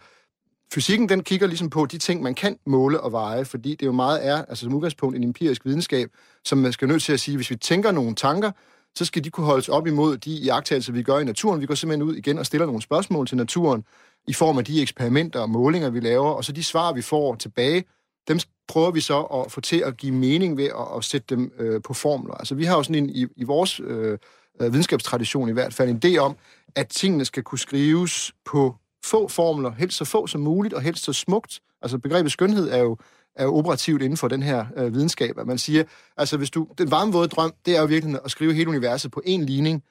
fysikken, 0.74 1.08
den 1.08 1.22
kigger 1.22 1.46
ligesom 1.46 1.70
på 1.70 1.86
de 1.86 1.98
ting, 1.98 2.22
man 2.22 2.34
kan 2.34 2.58
måle 2.66 3.00
og 3.00 3.12
veje, 3.12 3.44
fordi 3.44 3.74
det 3.74 3.86
jo 3.86 3.92
meget 3.92 4.26
er, 4.26 4.44
altså 4.44 4.64
som 4.64 4.74
udgangspunkt, 4.74 5.16
en 5.16 5.24
empirisk 5.24 5.64
videnskab, 5.64 6.10
som 6.44 6.58
man 6.58 6.72
skal 6.72 6.88
nødt 6.88 7.02
til 7.02 7.12
at 7.12 7.20
sige, 7.20 7.36
hvis 7.36 7.50
vi 7.50 7.56
tænker 7.56 7.92
nogle 7.92 8.14
tanker, 8.14 8.50
så 8.94 9.04
skal 9.04 9.24
de 9.24 9.30
kunne 9.30 9.46
holdes 9.46 9.68
op 9.68 9.86
imod 9.86 10.16
de 10.16 10.30
iagttagelser, 10.30 10.92
vi 10.92 11.02
gør 11.02 11.18
i 11.18 11.24
naturen. 11.24 11.60
Vi 11.60 11.66
går 11.66 11.74
simpelthen 11.74 12.08
ud 12.08 12.16
igen 12.16 12.38
og 12.38 12.46
stiller 12.46 12.66
nogle 12.66 12.82
spørgsmål 12.82 13.26
til 13.26 13.36
naturen 13.36 13.84
i 14.26 14.32
form 14.32 14.58
af 14.58 14.64
de 14.64 14.82
eksperimenter 14.82 15.40
og 15.40 15.50
målinger, 15.50 15.90
vi 15.90 16.00
laver, 16.00 16.30
og 16.30 16.44
så 16.44 16.52
de 16.52 16.64
svar, 16.64 16.92
vi 16.92 17.02
får 17.02 17.34
tilbage, 17.34 17.84
dem 18.30 18.40
prøver 18.68 18.90
vi 18.90 19.00
så 19.00 19.20
at 19.20 19.52
få 19.52 19.60
til 19.60 19.76
at 19.76 19.96
give 19.96 20.12
mening 20.12 20.56
ved 20.56 20.64
at, 20.64 20.96
at 20.96 21.04
sætte 21.04 21.36
dem 21.36 21.52
øh, 21.58 21.82
på 21.82 21.94
formler. 21.94 22.34
Altså 22.34 22.54
vi 22.54 22.64
har 22.64 22.76
jo 22.76 22.82
sådan 22.82 23.04
en, 23.04 23.10
i, 23.10 23.26
i 23.36 23.44
vores 23.44 23.80
øh, 23.80 24.18
øh, 24.60 24.72
videnskabstradition 24.72 25.48
i 25.48 25.52
hvert 25.52 25.74
fald, 25.74 25.90
en 25.90 26.00
idé 26.04 26.18
om, 26.18 26.36
at 26.74 26.88
tingene 26.88 27.24
skal 27.24 27.42
kunne 27.42 27.58
skrives 27.58 28.32
på 28.44 28.76
få 29.04 29.28
formler, 29.28 29.72
helst 29.72 29.96
så 29.96 30.04
få 30.04 30.26
som 30.26 30.40
muligt, 30.40 30.74
og 30.74 30.82
helst 30.82 31.04
så 31.04 31.12
smukt. 31.12 31.60
Altså 31.82 31.98
begrebet 31.98 32.32
skønhed 32.32 32.70
er 32.70 32.78
jo, 32.78 32.96
er 33.36 33.44
jo 33.44 33.56
operativt 33.56 34.02
inden 34.02 34.16
for 34.16 34.28
den 34.28 34.42
her 34.42 34.66
øh, 34.76 34.94
videnskab, 34.94 35.38
at 35.38 35.46
man 35.46 35.58
siger, 35.58 35.84
altså 36.16 36.36
hvis 36.36 36.50
du, 36.50 36.68
den 36.78 36.90
varme 36.90 37.12
våde 37.12 37.28
drøm, 37.28 37.52
det 37.66 37.76
er 37.76 37.80
jo 37.80 37.86
virkelig 37.86 38.18
at 38.24 38.30
skrive 38.30 38.54
hele 38.54 38.68
universet 38.68 39.10
på 39.10 39.22
én 39.26 39.44
ligning, 39.44 39.82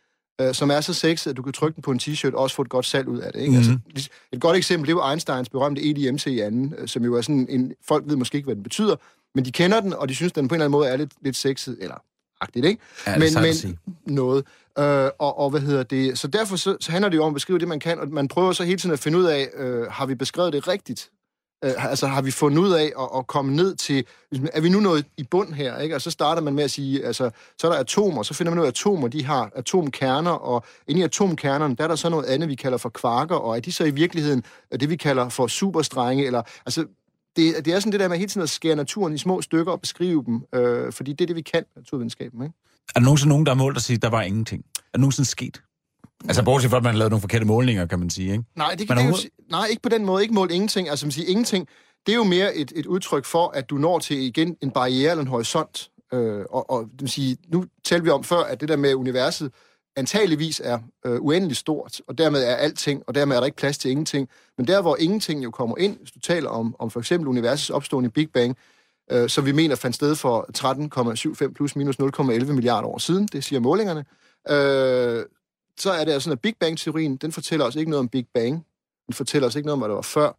øh, 0.41 0.53
som 0.53 0.71
er 0.71 0.81
så 0.81 0.93
sexet, 0.93 1.31
at 1.31 1.37
du 1.37 1.41
kan 1.41 1.53
trykke 1.53 1.75
den 1.75 1.81
på 1.81 1.91
en 1.91 1.99
t-shirt 2.03 2.33
og 2.33 2.43
også 2.43 2.55
få 2.55 2.61
et 2.61 2.69
godt 2.69 2.85
salg 2.85 3.07
ud 3.07 3.19
af 3.19 3.33
det. 3.33 3.39
Ikke? 3.39 3.57
Mm-hmm. 3.57 3.81
Altså, 3.95 4.09
et 4.31 4.41
godt 4.41 4.57
eksempel, 4.57 4.87
det 4.87 4.93
er 4.93 4.97
jo 4.97 5.09
Einsteins 5.09 5.49
berømte 5.49 5.81
EDMC 5.89 6.27
i 6.27 6.39
anden, 6.39 6.73
øh, 6.77 6.87
som 6.87 7.03
jo 7.03 7.15
er 7.15 7.21
sådan 7.21 7.47
en, 7.49 7.73
folk 7.87 8.03
ved 8.07 8.15
måske 8.15 8.35
ikke, 8.35 8.45
hvad 8.45 8.55
den 8.55 8.63
betyder, 8.63 8.95
men 9.35 9.45
de 9.45 9.51
kender 9.51 9.79
den, 9.79 9.93
og 9.93 10.09
de 10.09 10.15
synes, 10.15 10.31
den 10.31 10.47
på 10.47 10.55
en 10.55 10.57
eller 10.57 10.65
anden 10.65 10.71
måde 10.71 10.89
er 10.89 10.97
lidt, 10.97 11.11
lidt 11.21 11.35
sexet, 11.35 11.77
eller 11.81 11.95
agtigt, 12.41 12.65
ikke? 12.65 12.81
Ja, 13.07 13.17
men, 13.17 13.33
men 13.33 13.77
noget. 14.05 14.45
Øh, 14.79 15.09
og, 15.19 15.39
og 15.39 15.49
hvad 15.49 15.61
hedder 15.61 15.83
det? 15.83 16.19
Så 16.19 16.27
derfor 16.27 16.55
så, 16.55 16.77
så 16.79 16.91
handler 16.91 17.09
det 17.09 17.17
jo 17.17 17.23
om 17.23 17.27
at 17.27 17.33
beskrive 17.33 17.59
det, 17.59 17.67
man 17.67 17.79
kan, 17.79 17.99
og 17.99 18.07
man 18.07 18.27
prøver 18.27 18.51
så 18.51 18.63
hele 18.63 18.77
tiden 18.77 18.93
at 18.93 18.99
finde 18.99 19.17
ud 19.17 19.23
af, 19.23 19.49
øh, 19.57 19.87
har 19.91 20.05
vi 20.05 20.15
beskrevet 20.15 20.53
det 20.53 20.67
rigtigt? 20.67 21.09
Øh, 21.65 21.89
altså 21.89 22.07
har 22.07 22.21
vi 22.21 22.31
fundet 22.31 22.57
ud 22.57 22.71
af 22.71 22.91
at, 22.99 23.09
at 23.17 23.27
komme 23.27 23.55
ned 23.55 23.75
til, 23.75 24.05
ligesom, 24.31 24.49
er 24.53 24.61
vi 24.61 24.69
nu 24.69 24.79
nået 24.79 25.05
i 25.17 25.23
bund 25.23 25.53
her, 25.53 25.77
ikke? 25.77 25.95
Og 25.95 26.01
så 26.01 26.11
starter 26.11 26.41
man 26.41 26.53
med 26.53 26.63
at 26.63 26.71
sige, 26.71 27.05
altså, 27.05 27.29
så 27.57 27.67
er 27.67 27.71
der 27.71 27.79
atomer, 27.79 28.23
så 28.23 28.33
finder 28.33 28.51
man 28.51 28.59
ud 28.59 28.63
af, 28.63 28.67
at 28.67 28.73
atomer, 28.73 29.07
de 29.07 29.25
har 29.25 29.51
atomkerner, 29.55 30.31
og 30.31 30.65
inde 30.87 31.01
i 31.01 31.03
atomkernerne, 31.03 31.75
der 31.75 31.83
er 31.83 31.87
der 31.87 31.95
så 31.95 32.09
noget 32.09 32.25
andet, 32.25 32.49
vi 32.49 32.55
kalder 32.55 32.77
for 32.77 32.89
kvarker, 32.89 33.35
og 33.35 33.55
er 33.55 33.59
de 33.59 33.71
så 33.71 33.83
i 33.83 33.91
virkeligheden 33.91 34.43
øh, 34.73 34.79
det, 34.79 34.89
vi 34.89 34.95
kalder 34.95 35.29
for 35.29 35.47
superstrenge, 35.47 36.25
eller, 36.25 36.41
altså, 36.65 36.85
det, 37.35 37.65
det 37.65 37.73
er 37.73 37.79
sådan 37.79 37.91
det 37.91 37.99
der 37.99 38.07
med 38.07 38.17
hele 38.17 38.29
tiden 38.29 38.43
at 38.43 38.49
skære 38.49 38.75
naturen 38.75 39.13
i 39.13 39.17
små 39.17 39.41
stykker 39.41 39.71
og 39.71 39.81
beskrive 39.81 40.23
dem, 40.25 40.41
øh, 40.53 40.93
fordi 40.93 41.13
det 41.13 41.21
er 41.21 41.27
det, 41.27 41.35
vi 41.35 41.41
kan, 41.41 41.63
naturvidenskaben, 41.75 42.43
ikke? 42.43 42.55
Er 42.95 42.99
der 42.99 43.05
nogensinde 43.05 43.29
nogen, 43.29 43.45
der 43.45 43.51
har 43.51 43.57
målt 43.57 43.77
at 43.77 43.83
sige, 43.83 43.95
at 43.95 44.01
der 44.01 44.09
var 44.09 44.21
ingenting? 44.21 44.65
Er 44.77 44.81
det 44.93 44.99
nogensinde 44.99 45.29
sket? 45.29 45.61
Altså, 46.23 46.43
bortset 46.43 46.71
fra, 46.71 46.77
at 46.77 46.83
man 46.83 46.95
lavet 46.95 47.11
nogle 47.11 47.21
forkerte 47.21 47.45
målinger, 47.45 47.85
kan 47.85 47.99
man 47.99 48.09
sige, 48.09 48.31
ikke? 48.31 48.43
Nej, 48.55 48.75
det 48.75 48.87
kan 48.87 48.97
det 48.97 49.07
jo, 49.07 49.29
nej, 49.51 49.65
ikke 49.65 49.81
på 49.81 49.89
den 49.89 50.05
måde. 50.05 50.23
Ikke 50.23 50.33
målt 50.33 50.51
ingenting. 50.51 50.89
Altså, 50.89 51.05
man 51.05 51.11
siger 51.11 51.29
ingenting. 51.29 51.67
Det 52.05 52.11
er 52.11 52.15
jo 52.15 52.23
mere 52.23 52.55
et, 52.55 52.73
et 52.75 52.85
udtryk 52.85 53.25
for, 53.25 53.47
at 53.47 53.69
du 53.69 53.75
når 53.75 53.99
til 53.99 54.17
igen 54.17 54.55
en 54.61 54.71
barriere 54.71 55.11
eller 55.11 55.21
en 55.21 55.27
horisont. 55.27 55.89
Øh, 56.13 56.45
og, 56.49 56.69
og 56.69 56.83
det 56.91 57.01
vil 57.01 57.09
sige, 57.09 57.37
nu 57.47 57.65
talte 57.83 58.03
vi 58.03 58.09
om 58.09 58.23
før, 58.23 58.39
at 58.39 58.61
det 58.61 58.69
der 58.69 58.75
med 58.75 58.93
universet 58.95 59.51
antageligvis 59.95 60.61
er 60.63 60.79
øh, 61.05 61.21
uendeligt 61.21 61.59
stort, 61.59 62.01
og 62.07 62.17
dermed 62.17 62.43
er 62.43 62.55
alting, 62.55 63.03
og 63.07 63.15
dermed 63.15 63.35
er 63.35 63.39
der 63.39 63.45
ikke 63.45 63.57
plads 63.57 63.77
til 63.77 63.91
ingenting. 63.91 64.29
Men 64.57 64.67
der, 64.67 64.81
hvor 64.81 64.97
ingenting 64.99 65.43
jo 65.43 65.51
kommer 65.51 65.77
ind, 65.77 65.97
hvis 65.97 66.11
du 66.11 66.19
taler 66.19 66.49
om, 66.49 66.75
om 66.79 66.89
for 66.89 66.99
eksempel 66.99 67.27
universets 67.27 67.69
opstående 67.69 68.07
i 68.07 68.11
Big 68.11 68.29
Bang, 68.33 68.57
øh, 69.11 69.29
som 69.29 69.45
vi 69.45 69.51
mener 69.51 69.75
fandt 69.75 69.95
sted 69.95 70.15
for 70.15 70.45
13,75 71.47 71.53
plus 71.53 71.75
minus 71.75 71.95
0,11 71.99 72.51
milliarder 72.51 72.87
år 72.87 72.97
siden, 72.97 73.27
det 73.27 73.43
siger 73.43 73.59
målingerne, 73.59 74.05
øh, 74.49 75.25
så 75.79 75.91
er 75.91 76.05
det 76.05 76.11
altså 76.11 76.23
sådan, 76.23 76.37
at 76.37 76.41
Big 76.41 76.55
Bang-teorien, 76.59 77.15
den 77.15 77.31
fortæller 77.31 77.65
os 77.65 77.75
ikke 77.75 77.89
noget 77.89 77.99
om 77.99 78.09
Big 78.09 78.27
Bang. 78.33 78.65
Den 79.07 79.13
fortæller 79.13 79.47
os 79.47 79.55
ikke 79.55 79.65
noget 79.65 79.73
om, 79.73 79.79
hvad 79.79 79.89
der 79.89 79.95
var 79.95 80.01
før. 80.01 80.37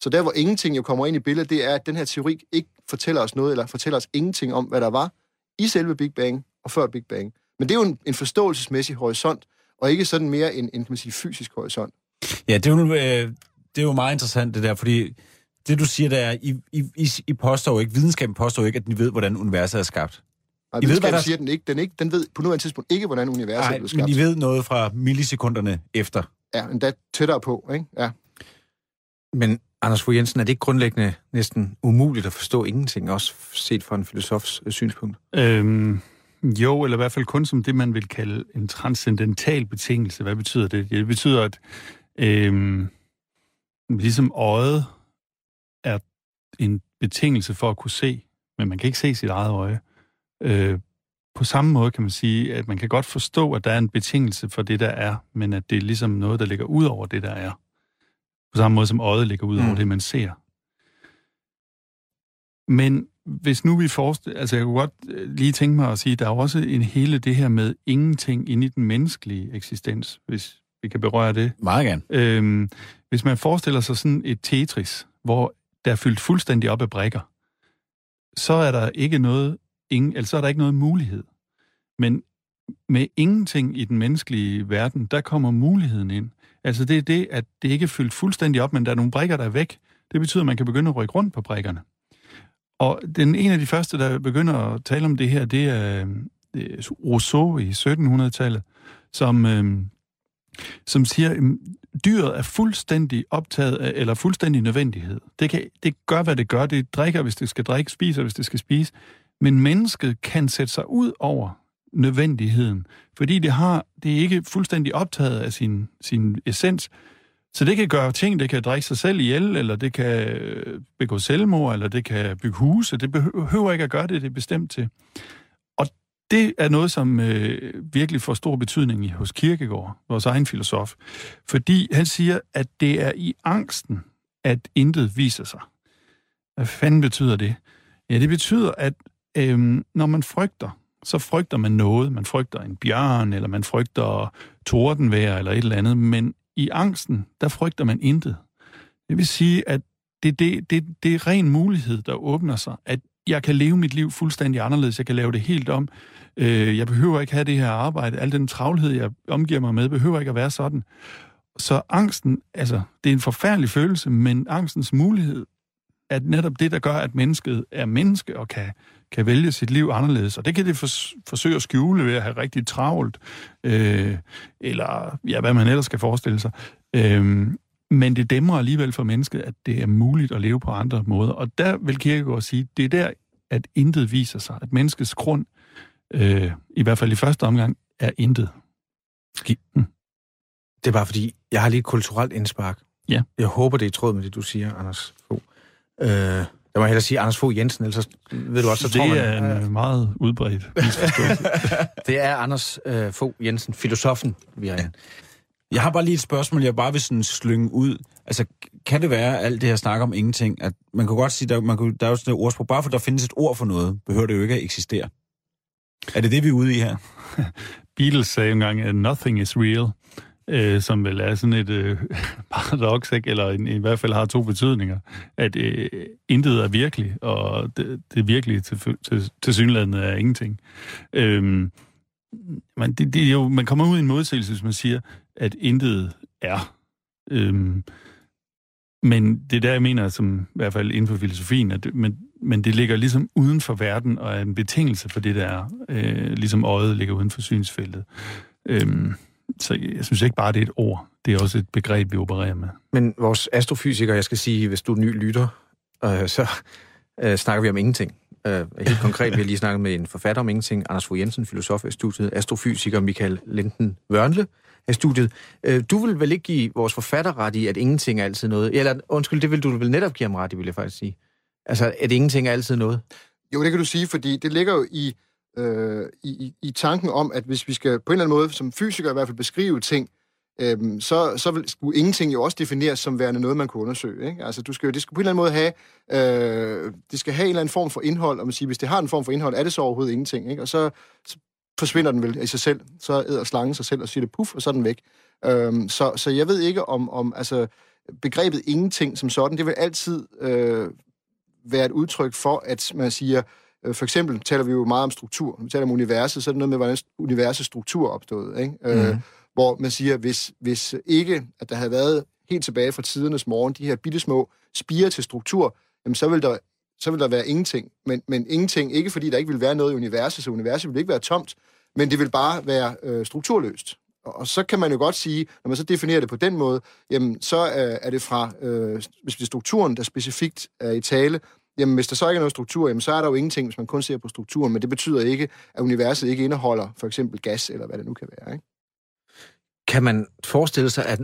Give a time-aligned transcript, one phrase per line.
[0.00, 2.40] Så der, hvor ingenting jo kommer ind i billedet, det er, at den her teori
[2.52, 5.12] ikke fortæller os noget, eller fortæller os ingenting om, hvad der var
[5.58, 7.34] i selve Big Bang og før Big Bang.
[7.58, 9.44] Men det er jo en, en forståelsesmæssig horisont,
[9.82, 11.94] og ikke sådan mere en, en kan man sige, fysisk horisont.
[12.48, 13.32] Ja, det er, jo, øh,
[13.74, 15.14] det er jo meget interessant det der, fordi
[15.68, 18.86] det du siger, der er, I, I, I, påstår jo ikke, videnskaben påstår ikke, at
[18.86, 20.22] den ved, hvordan universet er skabt.
[20.72, 21.20] Nej, I ved, hvad der...
[21.20, 21.64] siger den ikke.
[21.66, 21.94] Den, ikke.
[21.98, 24.02] den ved på nuværende tidspunkt ikke, hvordan universet Ej, er skabt.
[24.02, 26.22] men I ved noget fra millisekunderne efter.
[26.54, 27.86] Ja, endda tættere på, ikke?
[27.98, 28.10] Ja.
[29.32, 33.84] Men Anders Fogh Jensen, er det ikke grundlæggende næsten umuligt at forstå ingenting, også set
[33.84, 35.16] fra en filosofs øh, synspunkt?
[35.34, 36.00] Øhm,
[36.44, 40.22] jo, eller i hvert fald kun som det, man vil kalde en transcendental betingelse.
[40.22, 40.90] Hvad betyder det?
[40.90, 41.60] Det betyder, at
[42.18, 42.88] øhm,
[43.90, 44.84] ligesom øjet
[45.84, 45.98] er
[46.58, 48.24] en betingelse for at kunne se,
[48.58, 49.80] men man kan ikke se sit eget øje.
[50.42, 50.78] Øh,
[51.34, 53.88] på samme måde kan man sige, at man kan godt forstå, at der er en
[53.88, 57.06] betingelse for det, der er, men at det er ligesom noget, der ligger ud over
[57.06, 57.50] det, der er.
[58.52, 59.76] På samme måde som øjet ligger ud over mm.
[59.76, 60.30] det, man ser.
[62.72, 64.40] Men hvis nu vi forestiller...
[64.40, 67.18] Altså, jeg kunne godt øh, lige tænke mig at sige, der er også en hele
[67.18, 71.52] det her med ingenting inde i den menneskelige eksistens, hvis vi kan berøre det.
[71.58, 72.02] Meget gerne.
[72.10, 72.70] Øhm,
[73.08, 77.20] hvis man forestiller sig sådan et Tetris, hvor der er fyldt fuldstændig op af brikker,
[78.36, 79.58] så er der ikke noget,
[79.92, 81.24] ingen, altså så er der ikke noget mulighed.
[81.98, 82.22] Men
[82.88, 86.30] med ingenting i den menneskelige verden, der kommer muligheden ind.
[86.64, 89.10] Altså det er det, at det ikke er fyldt fuldstændig op, men der er nogle
[89.10, 89.78] brikker, der er væk.
[90.12, 91.80] Det betyder, at man kan begynde at rykke rundt på brikkerne.
[92.78, 96.06] Og den ene af de første, der begynder at tale om det her, det er
[96.56, 98.62] øh, Rousseau i 1700-tallet,
[99.12, 99.78] som, øh,
[100.86, 101.36] som siger, at
[102.04, 105.20] dyret er fuldstændig optaget af, eller fuldstændig nødvendighed.
[105.38, 106.66] Det, kan, det gør, hvad det gør.
[106.66, 108.92] Det drikker, hvis det skal drikke, spiser, hvis det skal spise.
[109.42, 111.50] Men mennesket kan sætte sig ud over
[111.92, 116.90] nødvendigheden, fordi det har det er ikke fuldstændig optaget af sin, sin essens.
[117.54, 120.80] Så det kan gøre ting, det kan drikke sig selv ihjel, eller det kan øh,
[120.98, 122.96] begå selvmord, eller det kan bygge huse.
[122.96, 124.88] Det behøver ikke at gøre det, det er bestemt til.
[125.76, 125.86] Og
[126.30, 130.94] det er noget, som øh, virkelig får stor betydning i, hos Kierkegaard, vores egen filosof.
[131.48, 134.04] Fordi han siger, at det er i angsten,
[134.44, 135.60] at intet viser sig.
[136.54, 137.54] Hvad fanden betyder det?
[138.10, 138.94] Ja, det betyder, at
[139.38, 142.12] øhm, når man frygter, så frygter man noget.
[142.12, 144.32] Man frygter en bjørn, eller man frygter
[144.66, 145.96] tordenvejr, eller et eller andet.
[145.96, 148.36] Men i angsten, der frygter man intet.
[149.08, 149.80] Det vil sige, at
[150.22, 152.76] det, det, det, det er ren mulighed, der åbner sig.
[152.86, 154.98] At jeg kan leve mit liv fuldstændig anderledes.
[154.98, 155.88] Jeg kan lave det helt om.
[156.36, 158.18] Øh, jeg behøver ikke have det her arbejde.
[158.18, 160.84] Al den travlhed, jeg omgiver mig med, behøver ikke at være sådan.
[161.58, 165.46] Så angsten, altså, det er en forfærdelig følelse, men angstens mulighed
[166.14, 168.72] er netop det, der gør, at mennesket er menneske og kan,
[169.12, 170.38] kan vælge sit liv anderledes.
[170.38, 170.86] Og det kan det for,
[171.28, 173.18] forsøge at skjule ved at have rigtig travlt,
[173.64, 174.18] øh,
[174.60, 176.50] eller ja, hvad man ellers skal forestille sig.
[176.96, 177.46] Øh,
[177.90, 181.32] men det dæmmer alligevel for mennesket, at det er muligt at leve på andre måder.
[181.32, 183.10] Og der vil Kierkegaard sige, det er der,
[183.50, 184.58] at intet viser sig.
[184.62, 185.46] At menneskets grund,
[186.14, 188.48] øh, i hvert fald i første omgang, er intet.
[189.48, 189.84] Hm.
[190.76, 192.78] Det er bare fordi, jeg har lige et kulturelt indspark.
[193.08, 193.22] Ja.
[193.38, 195.42] Jeg håber, det er i tråd med det, du siger, Anders Fogh.
[196.02, 199.06] Øh, jeg må hellere sige Anders Fogh Jensen, ellers ved du også, så det tror
[199.06, 199.16] man...
[199.16, 200.70] Det er en meget udbredt
[202.06, 204.88] det er Anders øh, Fogh Jensen, filosofen, vi har ja.
[205.72, 207.98] Jeg har bare lige et spørgsmål, jeg bare vil sådan slynge ud.
[208.26, 208.44] Altså,
[208.86, 211.60] kan det være, alt det her snak om ingenting, at man kan godt sige, der,
[211.60, 213.64] man kan, der er jo sådan et ordsprog, bare for der findes et ord for
[213.64, 215.08] noget, behøver det jo ikke at eksistere.
[216.14, 216.96] Er det det, vi er ude i her?
[217.96, 219.88] Beatles sagde engang, at nothing is real
[220.48, 221.98] øh, som vel er sådan et øh,
[222.52, 223.30] paradoks, ikke?
[223.30, 224.98] eller en, i hvert fald har to betydninger,
[225.36, 225.88] at øh,
[226.28, 230.60] intet er virkelig, og det, det virkelige til, til, til synlandet er ingenting.
[231.12, 231.68] Øh,
[232.76, 235.00] man, det, det er jo, man kommer ud i en modsigelse, hvis man siger,
[235.36, 236.74] at intet er.
[237.30, 237.84] Øhm,
[239.02, 241.94] men det er der, jeg mener, som i hvert fald inden for filosofien, at det,
[241.94, 245.46] men, men det ligger ligesom uden for verden, og er en betingelse for det, der
[245.46, 248.04] er, øh, ligesom øjet ligger uden for synsfeltet.
[248.68, 249.14] Øhm,
[249.62, 251.06] så jeg synes ikke bare, det er et ord.
[251.24, 252.68] Det er også et begreb, vi opererer med.
[252.92, 255.48] Men vores astrofysiker, jeg skal sige, hvis du er ny lytter,
[256.04, 256.46] øh, så
[257.22, 258.14] øh, snakker vi om ingenting.
[258.46, 261.46] Øh, helt konkret, vi har lige snakket med en forfatter om ingenting, Anders Fogh Jensen,
[261.46, 264.46] filosof i studiet, astrofysiker Michael Linden Wørnle
[264.88, 265.32] af studiet.
[265.64, 268.78] Øh, du vil vel ikke give vores forfatter ret i, at ingenting er altid noget?
[268.78, 271.16] Eller undskyld, det vil du vel netop give ham ret i, vil jeg faktisk sige.
[271.66, 273.00] Altså, at ingenting er altid noget?
[273.54, 275.14] Jo, det kan du sige, fordi det ligger jo i
[275.56, 278.72] øh, i, i tanken om, at hvis vi skal på en eller anden måde, som
[278.72, 280.08] fysikere i hvert fald, beskrive ting,
[280.60, 284.30] øh, så, så vil skulle ingenting jo også defineres som værende noget, man kunne undersøge.
[284.30, 284.44] Ikke?
[284.44, 285.72] Altså, du skal, det skal på en eller anden måde have,
[286.86, 288.88] øh, det skal have en eller anden form for indhold, og man siger, hvis det
[288.88, 290.50] har en form for indhold, er det så overhovedet ingenting.
[290.50, 290.62] Ikke?
[290.62, 290.90] Og så,
[291.26, 291.36] så
[291.78, 292.80] forsvinder den vel i sig selv.
[293.00, 294.98] Så æder slangen sig selv og siger det puff, og så er den væk.
[295.44, 297.66] Øh, så, så jeg ved ikke om, om altså,
[298.22, 300.90] begrebet ingenting som sådan, det vil altid øh,
[301.64, 303.42] være et udtryk for, at man siger,
[303.84, 305.56] Øh, for eksempel taler vi jo meget om struktur.
[305.58, 308.60] Når vi taler om universet, så er det noget med, hvordan universets struktur er opstået.
[308.60, 308.74] Ikke?
[308.84, 308.90] Mm.
[308.90, 309.18] Øh, mhm.
[309.54, 313.72] hvor man siger, hvis, hvis ikke, at der havde været helt tilbage fra tidernes morgen,
[313.72, 316.58] de her bittesmå spiger til struktur, jamen så vil der,
[317.00, 317.90] så vil der være ingenting.
[318.06, 320.98] Men, men ingenting, ikke fordi der ikke vil være noget i universet, så universet vil
[320.98, 321.54] ikke være tomt,
[321.96, 323.96] men det vil bare være øh, strukturløst.
[324.24, 326.56] Og, og så kan man jo godt sige, når man så definerer det på den
[326.56, 330.90] måde, jamen så øh, er det fra, øh, hvis det er strukturen, der specifikt er
[330.90, 331.40] i tale,
[331.78, 333.78] Jamen, hvis der så ikke er noget struktur, jamen, så er der jo ingenting, hvis
[333.78, 337.40] man kun ser på strukturen, men det betyder ikke, at universet ikke indeholder for eksempel
[337.40, 338.54] gas, eller hvad det nu kan være.
[338.54, 338.64] Ikke?
[339.88, 341.20] Kan man forestille sig, at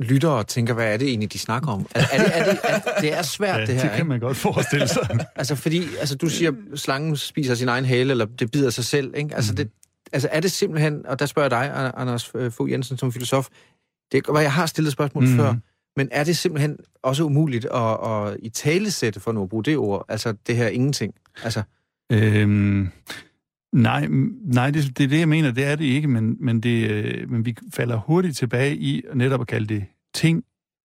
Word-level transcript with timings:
lyttere 0.00 0.44
tænker, 0.44 0.74
hvad 0.74 0.92
er 0.92 0.96
det 0.96 1.08
egentlig, 1.08 1.32
de 1.32 1.38
snakker 1.38 1.70
om? 1.70 1.86
Er, 1.94 2.00
er 2.12 2.18
det, 2.18 2.30
er 2.34 2.44
det, 2.44 2.60
er, 2.64 3.00
det 3.00 3.12
er 3.12 3.22
svært, 3.22 3.60
ja, 3.60 3.66
det 3.66 3.74
her, 3.74 3.82
det 3.82 3.90
kan 3.90 3.98
ikke? 3.98 4.08
man 4.08 4.20
godt 4.20 4.36
forestille 4.36 4.88
sig. 4.88 5.08
altså, 5.36 5.54
fordi 5.54 5.82
altså, 6.00 6.16
du 6.16 6.28
siger, 6.28 6.52
slangen 6.74 7.16
spiser 7.16 7.54
sin 7.54 7.68
egen 7.68 7.84
hale, 7.84 8.10
eller 8.10 8.24
det 8.24 8.50
bider 8.50 8.70
sig 8.70 8.84
selv, 8.84 9.14
ikke? 9.16 9.34
Altså, 9.34 9.52
mm. 9.52 9.56
det, 9.56 9.70
altså, 10.12 10.28
er 10.32 10.40
det 10.40 10.52
simpelthen, 10.52 11.06
og 11.06 11.18
der 11.18 11.26
spørger 11.26 11.56
jeg 11.56 11.68
dig, 11.68 11.92
Anders 11.96 12.26
Fogh 12.28 12.70
Jensen, 12.70 12.98
som 12.98 13.12
filosof, 13.12 13.48
det, 14.12 14.22
jeg 14.28 14.52
har 14.52 14.66
stillet 14.66 14.92
spørgsmål 14.92 15.24
mm. 15.24 15.36
før, 15.36 15.54
Men 15.96 16.08
er 16.12 16.24
det 16.24 16.36
simpelthen 16.36 16.78
også 17.02 17.24
umuligt 17.24 17.64
at, 17.64 18.06
at 18.06 18.36
i 18.42 18.48
talesætte, 18.48 19.20
for 19.20 19.32
nu 19.32 19.42
at 19.42 19.48
bruge 19.48 19.64
det 19.64 19.76
ord, 19.76 20.04
altså 20.08 20.34
det 20.46 20.56
her 20.56 20.68
ingenting? 20.68 21.14
Altså, 21.44 21.62
Øhm, 22.12 22.88
nej, 23.72 24.06
nej 24.44 24.70
det, 24.70 24.98
det 24.98 25.04
er 25.04 25.08
det, 25.08 25.18
jeg 25.18 25.28
mener, 25.28 25.50
det 25.50 25.64
er 25.64 25.76
det 25.76 25.84
ikke, 25.84 26.08
men, 26.08 26.36
men, 26.40 26.60
det, 26.60 26.90
øh, 26.90 27.30
men 27.30 27.44
vi 27.44 27.56
falder 27.74 27.96
hurtigt 27.96 28.36
tilbage 28.36 28.76
i 28.76 29.02
netop 29.14 29.40
at 29.40 29.46
kalde 29.46 29.74
det 29.74 29.84
ting, 30.14 30.44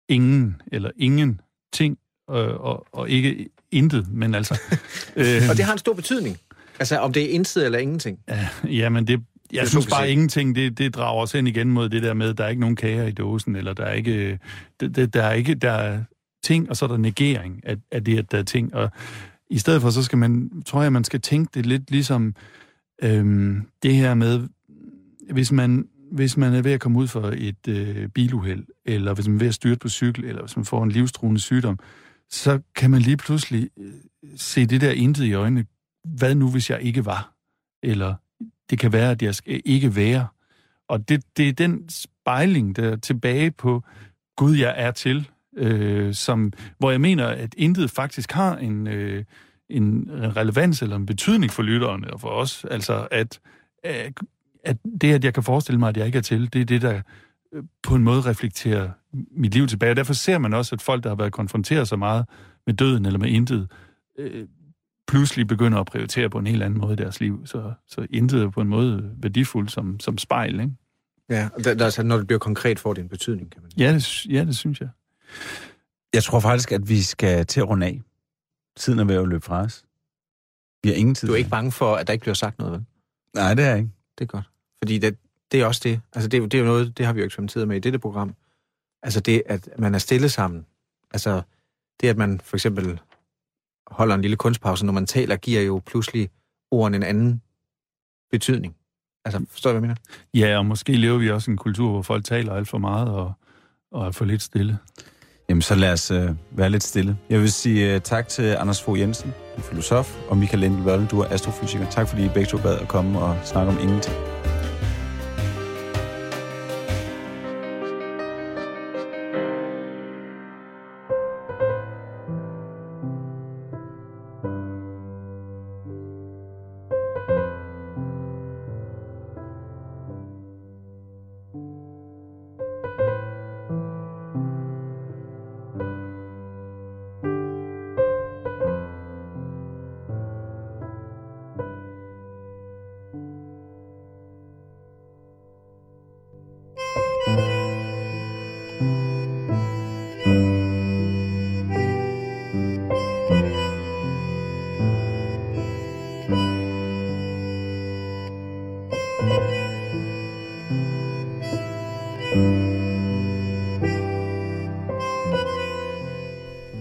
ingen, 0.08 0.62
eller 0.72 0.90
ingen 0.96 1.40
ting, 1.72 1.98
øh, 2.30 2.36
og, 2.36 2.86
og 2.92 3.10
ikke 3.10 3.48
intet, 3.70 4.08
men 4.12 4.34
altså... 4.34 4.60
øh, 5.16 5.42
og 5.50 5.56
det 5.56 5.64
har 5.64 5.72
en 5.72 5.78
stor 5.78 5.92
betydning. 5.92 6.38
Altså, 6.78 6.98
om 6.98 7.12
det 7.12 7.22
er 7.22 7.28
intet 7.28 7.64
eller 7.64 7.78
ingenting. 7.78 8.18
Ja, 8.64 8.88
men 8.88 9.06
det, 9.06 9.24
jeg 9.52 9.68
synes 9.68 9.86
bare 9.86 10.06
se. 10.06 10.12
ingenting, 10.12 10.54
det, 10.54 10.78
det 10.78 10.94
drager 10.94 11.22
os 11.22 11.34
ind 11.34 11.48
igen 11.48 11.70
mod 11.70 11.88
det 11.88 12.02
der 12.02 12.14
med, 12.14 12.28
at 12.28 12.38
der 12.38 12.44
er 12.44 12.48
ikke 12.48 12.60
nogen 12.60 12.76
kager 12.76 13.06
i 13.06 13.12
dåsen, 13.12 13.56
eller 13.56 13.72
der 13.72 13.84
er 13.84 13.92
ikke, 13.92 14.38
det, 14.80 14.96
det, 14.96 15.14
der 15.14 15.22
er 15.22 15.32
ikke, 15.32 15.54
der 15.54 15.72
er 15.72 16.04
ting, 16.42 16.70
og 16.70 16.76
så 16.76 16.84
er 16.84 16.88
der 16.88 16.96
negering 16.96 17.60
af, 17.64 17.76
af 17.90 18.04
det, 18.04 18.18
at 18.18 18.32
der 18.32 18.38
er 18.38 18.42
ting. 18.42 18.74
Og 18.74 18.90
i 19.50 19.58
stedet 19.58 19.82
for, 19.82 19.90
så 19.90 20.02
skal 20.02 20.18
man, 20.18 20.62
tror 20.66 20.82
jeg, 20.82 20.92
man 20.92 21.04
skal 21.04 21.20
tænke 21.20 21.50
det 21.54 21.66
lidt 21.66 21.90
ligesom 21.90 22.34
øhm, 23.02 23.66
det 23.82 23.94
her 23.94 24.14
med, 24.14 24.48
hvis 25.30 25.52
man, 25.52 25.88
hvis 26.12 26.36
man 26.36 26.54
er 26.54 26.62
ved 26.62 26.72
at 26.72 26.80
komme 26.80 26.98
ud 26.98 27.08
for 27.08 27.32
et 27.36 27.68
øh, 27.68 28.08
biluheld, 28.08 28.64
eller 28.84 29.14
hvis 29.14 29.28
man 29.28 29.36
er 29.36 29.38
ved 29.38 29.48
at 29.48 29.54
styrte 29.54 29.78
på 29.78 29.88
cykel, 29.88 30.24
eller 30.24 30.42
hvis 30.42 30.56
man 30.56 30.64
får 30.64 30.82
en 30.84 30.90
livstruende 30.90 31.40
sygdom, 31.40 31.78
så 32.30 32.60
kan 32.76 32.90
man 32.90 33.00
lige 33.00 33.16
pludselig 33.16 33.70
øh, 33.78 33.92
se 34.36 34.66
det 34.66 34.80
der 34.80 34.90
intet 34.90 35.24
i 35.24 35.32
øjnene. 35.32 35.66
Hvad 36.04 36.34
nu, 36.34 36.50
hvis 36.50 36.70
jeg 36.70 36.82
ikke 36.82 37.04
var? 37.04 37.32
Eller 37.82 38.14
det 38.70 38.78
kan 38.78 38.92
være, 38.92 39.10
at 39.10 39.22
jeg 39.22 39.34
skal 39.34 39.62
ikke 39.64 39.96
være. 39.96 40.26
Og 40.88 41.08
det, 41.08 41.22
det 41.36 41.48
er 41.48 41.52
den 41.52 41.88
spejling, 41.88 42.76
der 42.76 42.92
er 42.92 42.96
tilbage 42.96 43.50
på 43.50 43.82
Gud, 44.36 44.56
jeg 44.56 44.74
er 44.76 44.90
til, 44.90 45.28
øh, 45.56 46.14
som, 46.14 46.52
hvor 46.78 46.90
jeg 46.90 47.00
mener, 47.00 47.26
at 47.26 47.54
intet 47.56 47.90
faktisk 47.90 48.32
har 48.32 48.56
en, 48.56 48.86
øh, 48.86 49.24
en 49.68 50.10
relevans 50.36 50.82
eller 50.82 50.96
en 50.96 51.06
betydning 51.06 51.52
for 51.52 51.62
lytterne 51.62 52.12
og 52.12 52.20
for 52.20 52.28
os. 52.28 52.64
Altså, 52.70 53.08
at, 53.10 53.40
øh, 53.86 54.12
at, 54.64 54.76
det, 55.00 55.12
at 55.12 55.24
jeg 55.24 55.34
kan 55.34 55.42
forestille 55.42 55.78
mig, 55.78 55.88
at 55.88 55.96
jeg 55.96 56.06
ikke 56.06 56.18
er 56.18 56.22
til, 56.22 56.52
det 56.52 56.60
er 56.60 56.64
det, 56.64 56.82
der 56.82 57.02
øh, 57.52 57.62
på 57.82 57.94
en 57.94 58.02
måde 58.02 58.20
reflekterer 58.20 58.90
mit 59.12 59.54
liv 59.54 59.66
tilbage. 59.66 59.92
Og 59.92 59.96
derfor 59.96 60.12
ser 60.12 60.38
man 60.38 60.54
også, 60.54 60.74
at 60.74 60.82
folk, 60.82 61.04
der 61.04 61.10
har 61.10 61.16
været 61.16 61.32
konfronteret 61.32 61.88
så 61.88 61.96
meget 61.96 62.26
med 62.66 62.74
døden 62.74 63.06
eller 63.06 63.18
med 63.18 63.28
intet, 63.28 63.68
øh, 64.18 64.46
pludselig 65.08 65.46
begynder 65.46 65.78
at 65.78 65.86
prioritere 65.86 66.30
på 66.30 66.38
en 66.38 66.46
helt 66.46 66.62
anden 66.62 66.78
måde 66.80 66.92
i 66.92 66.96
deres 66.96 67.20
liv. 67.20 67.46
Så, 67.46 67.72
så 67.86 68.06
intet 68.10 68.42
er 68.42 68.50
på 68.50 68.60
en 68.60 68.68
måde 68.68 69.10
værdifuldt 69.16 69.70
som, 69.72 70.00
som 70.00 70.18
spejl, 70.18 70.60
ikke? 70.60 70.72
Ja, 71.30 71.48
og 71.54 71.64
der, 71.64 71.74
der, 71.74 71.84
altså, 71.84 72.02
når 72.02 72.16
det 72.16 72.26
bliver 72.26 72.38
konkret, 72.38 72.78
får 72.78 72.94
det 72.94 73.02
en 73.02 73.08
betydning, 73.08 73.50
kan 73.52 73.62
man 73.62 73.70
sige. 73.70 73.84
Ja, 73.86 73.94
det, 73.94 74.26
ja, 74.26 74.44
det 74.44 74.56
synes 74.56 74.80
jeg. 74.80 74.88
Jeg 76.14 76.22
tror 76.22 76.40
faktisk, 76.40 76.72
at 76.72 76.88
vi 76.88 77.02
skal 77.02 77.46
til 77.46 77.60
at 77.60 77.68
runde 77.68 77.86
af. 77.86 78.00
Tiden 78.76 78.98
er 78.98 79.04
ved 79.04 79.14
at 79.14 79.28
løbe 79.28 79.44
fra 79.44 79.60
os. 79.60 79.84
Vi 80.82 80.88
har 80.88 80.96
ingen 80.96 81.14
tid. 81.14 81.28
Du 81.28 81.32
er 81.34 81.38
ikke 81.38 81.50
bange 81.50 81.72
for, 81.72 81.94
at 81.96 82.06
der 82.06 82.12
ikke 82.12 82.22
bliver 82.22 82.34
sagt 82.34 82.58
noget, 82.58 82.72
vel? 82.72 82.84
Nej, 83.34 83.54
det 83.54 83.64
er 83.64 83.68
jeg 83.68 83.78
ikke. 83.78 83.90
Det 84.18 84.24
er 84.24 84.28
godt. 84.28 84.50
Fordi 84.82 84.98
det, 84.98 85.16
det 85.52 85.60
er 85.60 85.66
også 85.66 85.80
det. 85.84 86.00
Altså, 86.14 86.28
det, 86.28 86.36
er 86.36 86.40
jo- 86.42 86.46
det 86.46 86.54
er 86.54 86.58
jo 86.58 86.64
noget, 86.66 86.98
det 86.98 87.06
har 87.06 87.12
vi 87.12 87.20
jo 87.20 87.26
eksperimenteret 87.26 87.68
med 87.68 87.76
i 87.76 87.80
dette 87.80 87.98
program. 87.98 88.34
Altså 89.02 89.20
det, 89.20 89.42
at 89.46 89.68
man 89.78 89.94
er 89.94 89.98
stille 89.98 90.28
sammen. 90.28 90.66
Altså 91.12 91.42
det, 92.00 92.08
at 92.08 92.16
man 92.16 92.40
for 92.44 92.56
eksempel 92.56 93.00
holder 93.90 94.14
en 94.14 94.22
lille 94.22 94.36
kunstpause, 94.36 94.86
når 94.86 94.92
man 94.92 95.06
taler, 95.06 95.36
giver 95.36 95.62
jo 95.62 95.80
pludselig 95.86 96.30
ordene 96.70 96.96
en 96.96 97.02
anden 97.02 97.42
betydning. 98.30 98.76
Altså, 99.24 99.44
forstår 99.50 99.72
du, 99.72 99.78
hvad 99.78 99.88
jeg 99.88 99.96
mener? 100.34 100.46
Ja, 100.46 100.58
og 100.58 100.66
måske 100.66 100.92
lever 100.92 101.18
vi 101.18 101.30
også 101.30 101.50
i 101.50 101.52
en 101.52 101.58
kultur, 101.58 101.90
hvor 101.90 102.02
folk 102.02 102.24
taler 102.24 102.54
alt 102.54 102.68
for 102.68 102.78
meget 102.78 103.08
og, 103.08 103.32
og 103.92 104.06
er 104.06 104.10
for 104.10 104.24
lidt 104.24 104.42
stille. 104.42 104.78
Jamen, 105.48 105.62
så 105.62 105.74
lad 105.74 105.92
os 105.92 106.10
øh, 106.10 106.30
være 106.50 106.70
lidt 106.70 106.82
stille. 106.82 107.16
Jeg 107.30 107.40
vil 107.40 107.52
sige 107.52 107.94
øh, 107.94 108.00
tak 108.00 108.28
til 108.28 108.56
Anders 108.58 108.82
Fogh 108.82 109.00
Jensen, 109.00 109.30
du 109.30 109.60
er 109.60 109.62
filosof, 109.62 110.16
og 110.28 110.36
Michael 110.36 110.70
Wørle, 110.70 111.06
du 111.06 111.20
er 111.20 111.26
astrofysiker. 111.30 111.90
Tak 111.90 112.08
fordi 112.08 112.24
I 112.24 112.28
begge 112.28 112.46
to 112.46 112.58
bad 112.58 112.78
at 112.78 112.88
komme 112.88 113.20
og 113.20 113.36
snakke 113.44 113.72
om 113.72 113.78
ingenting. 113.78 114.39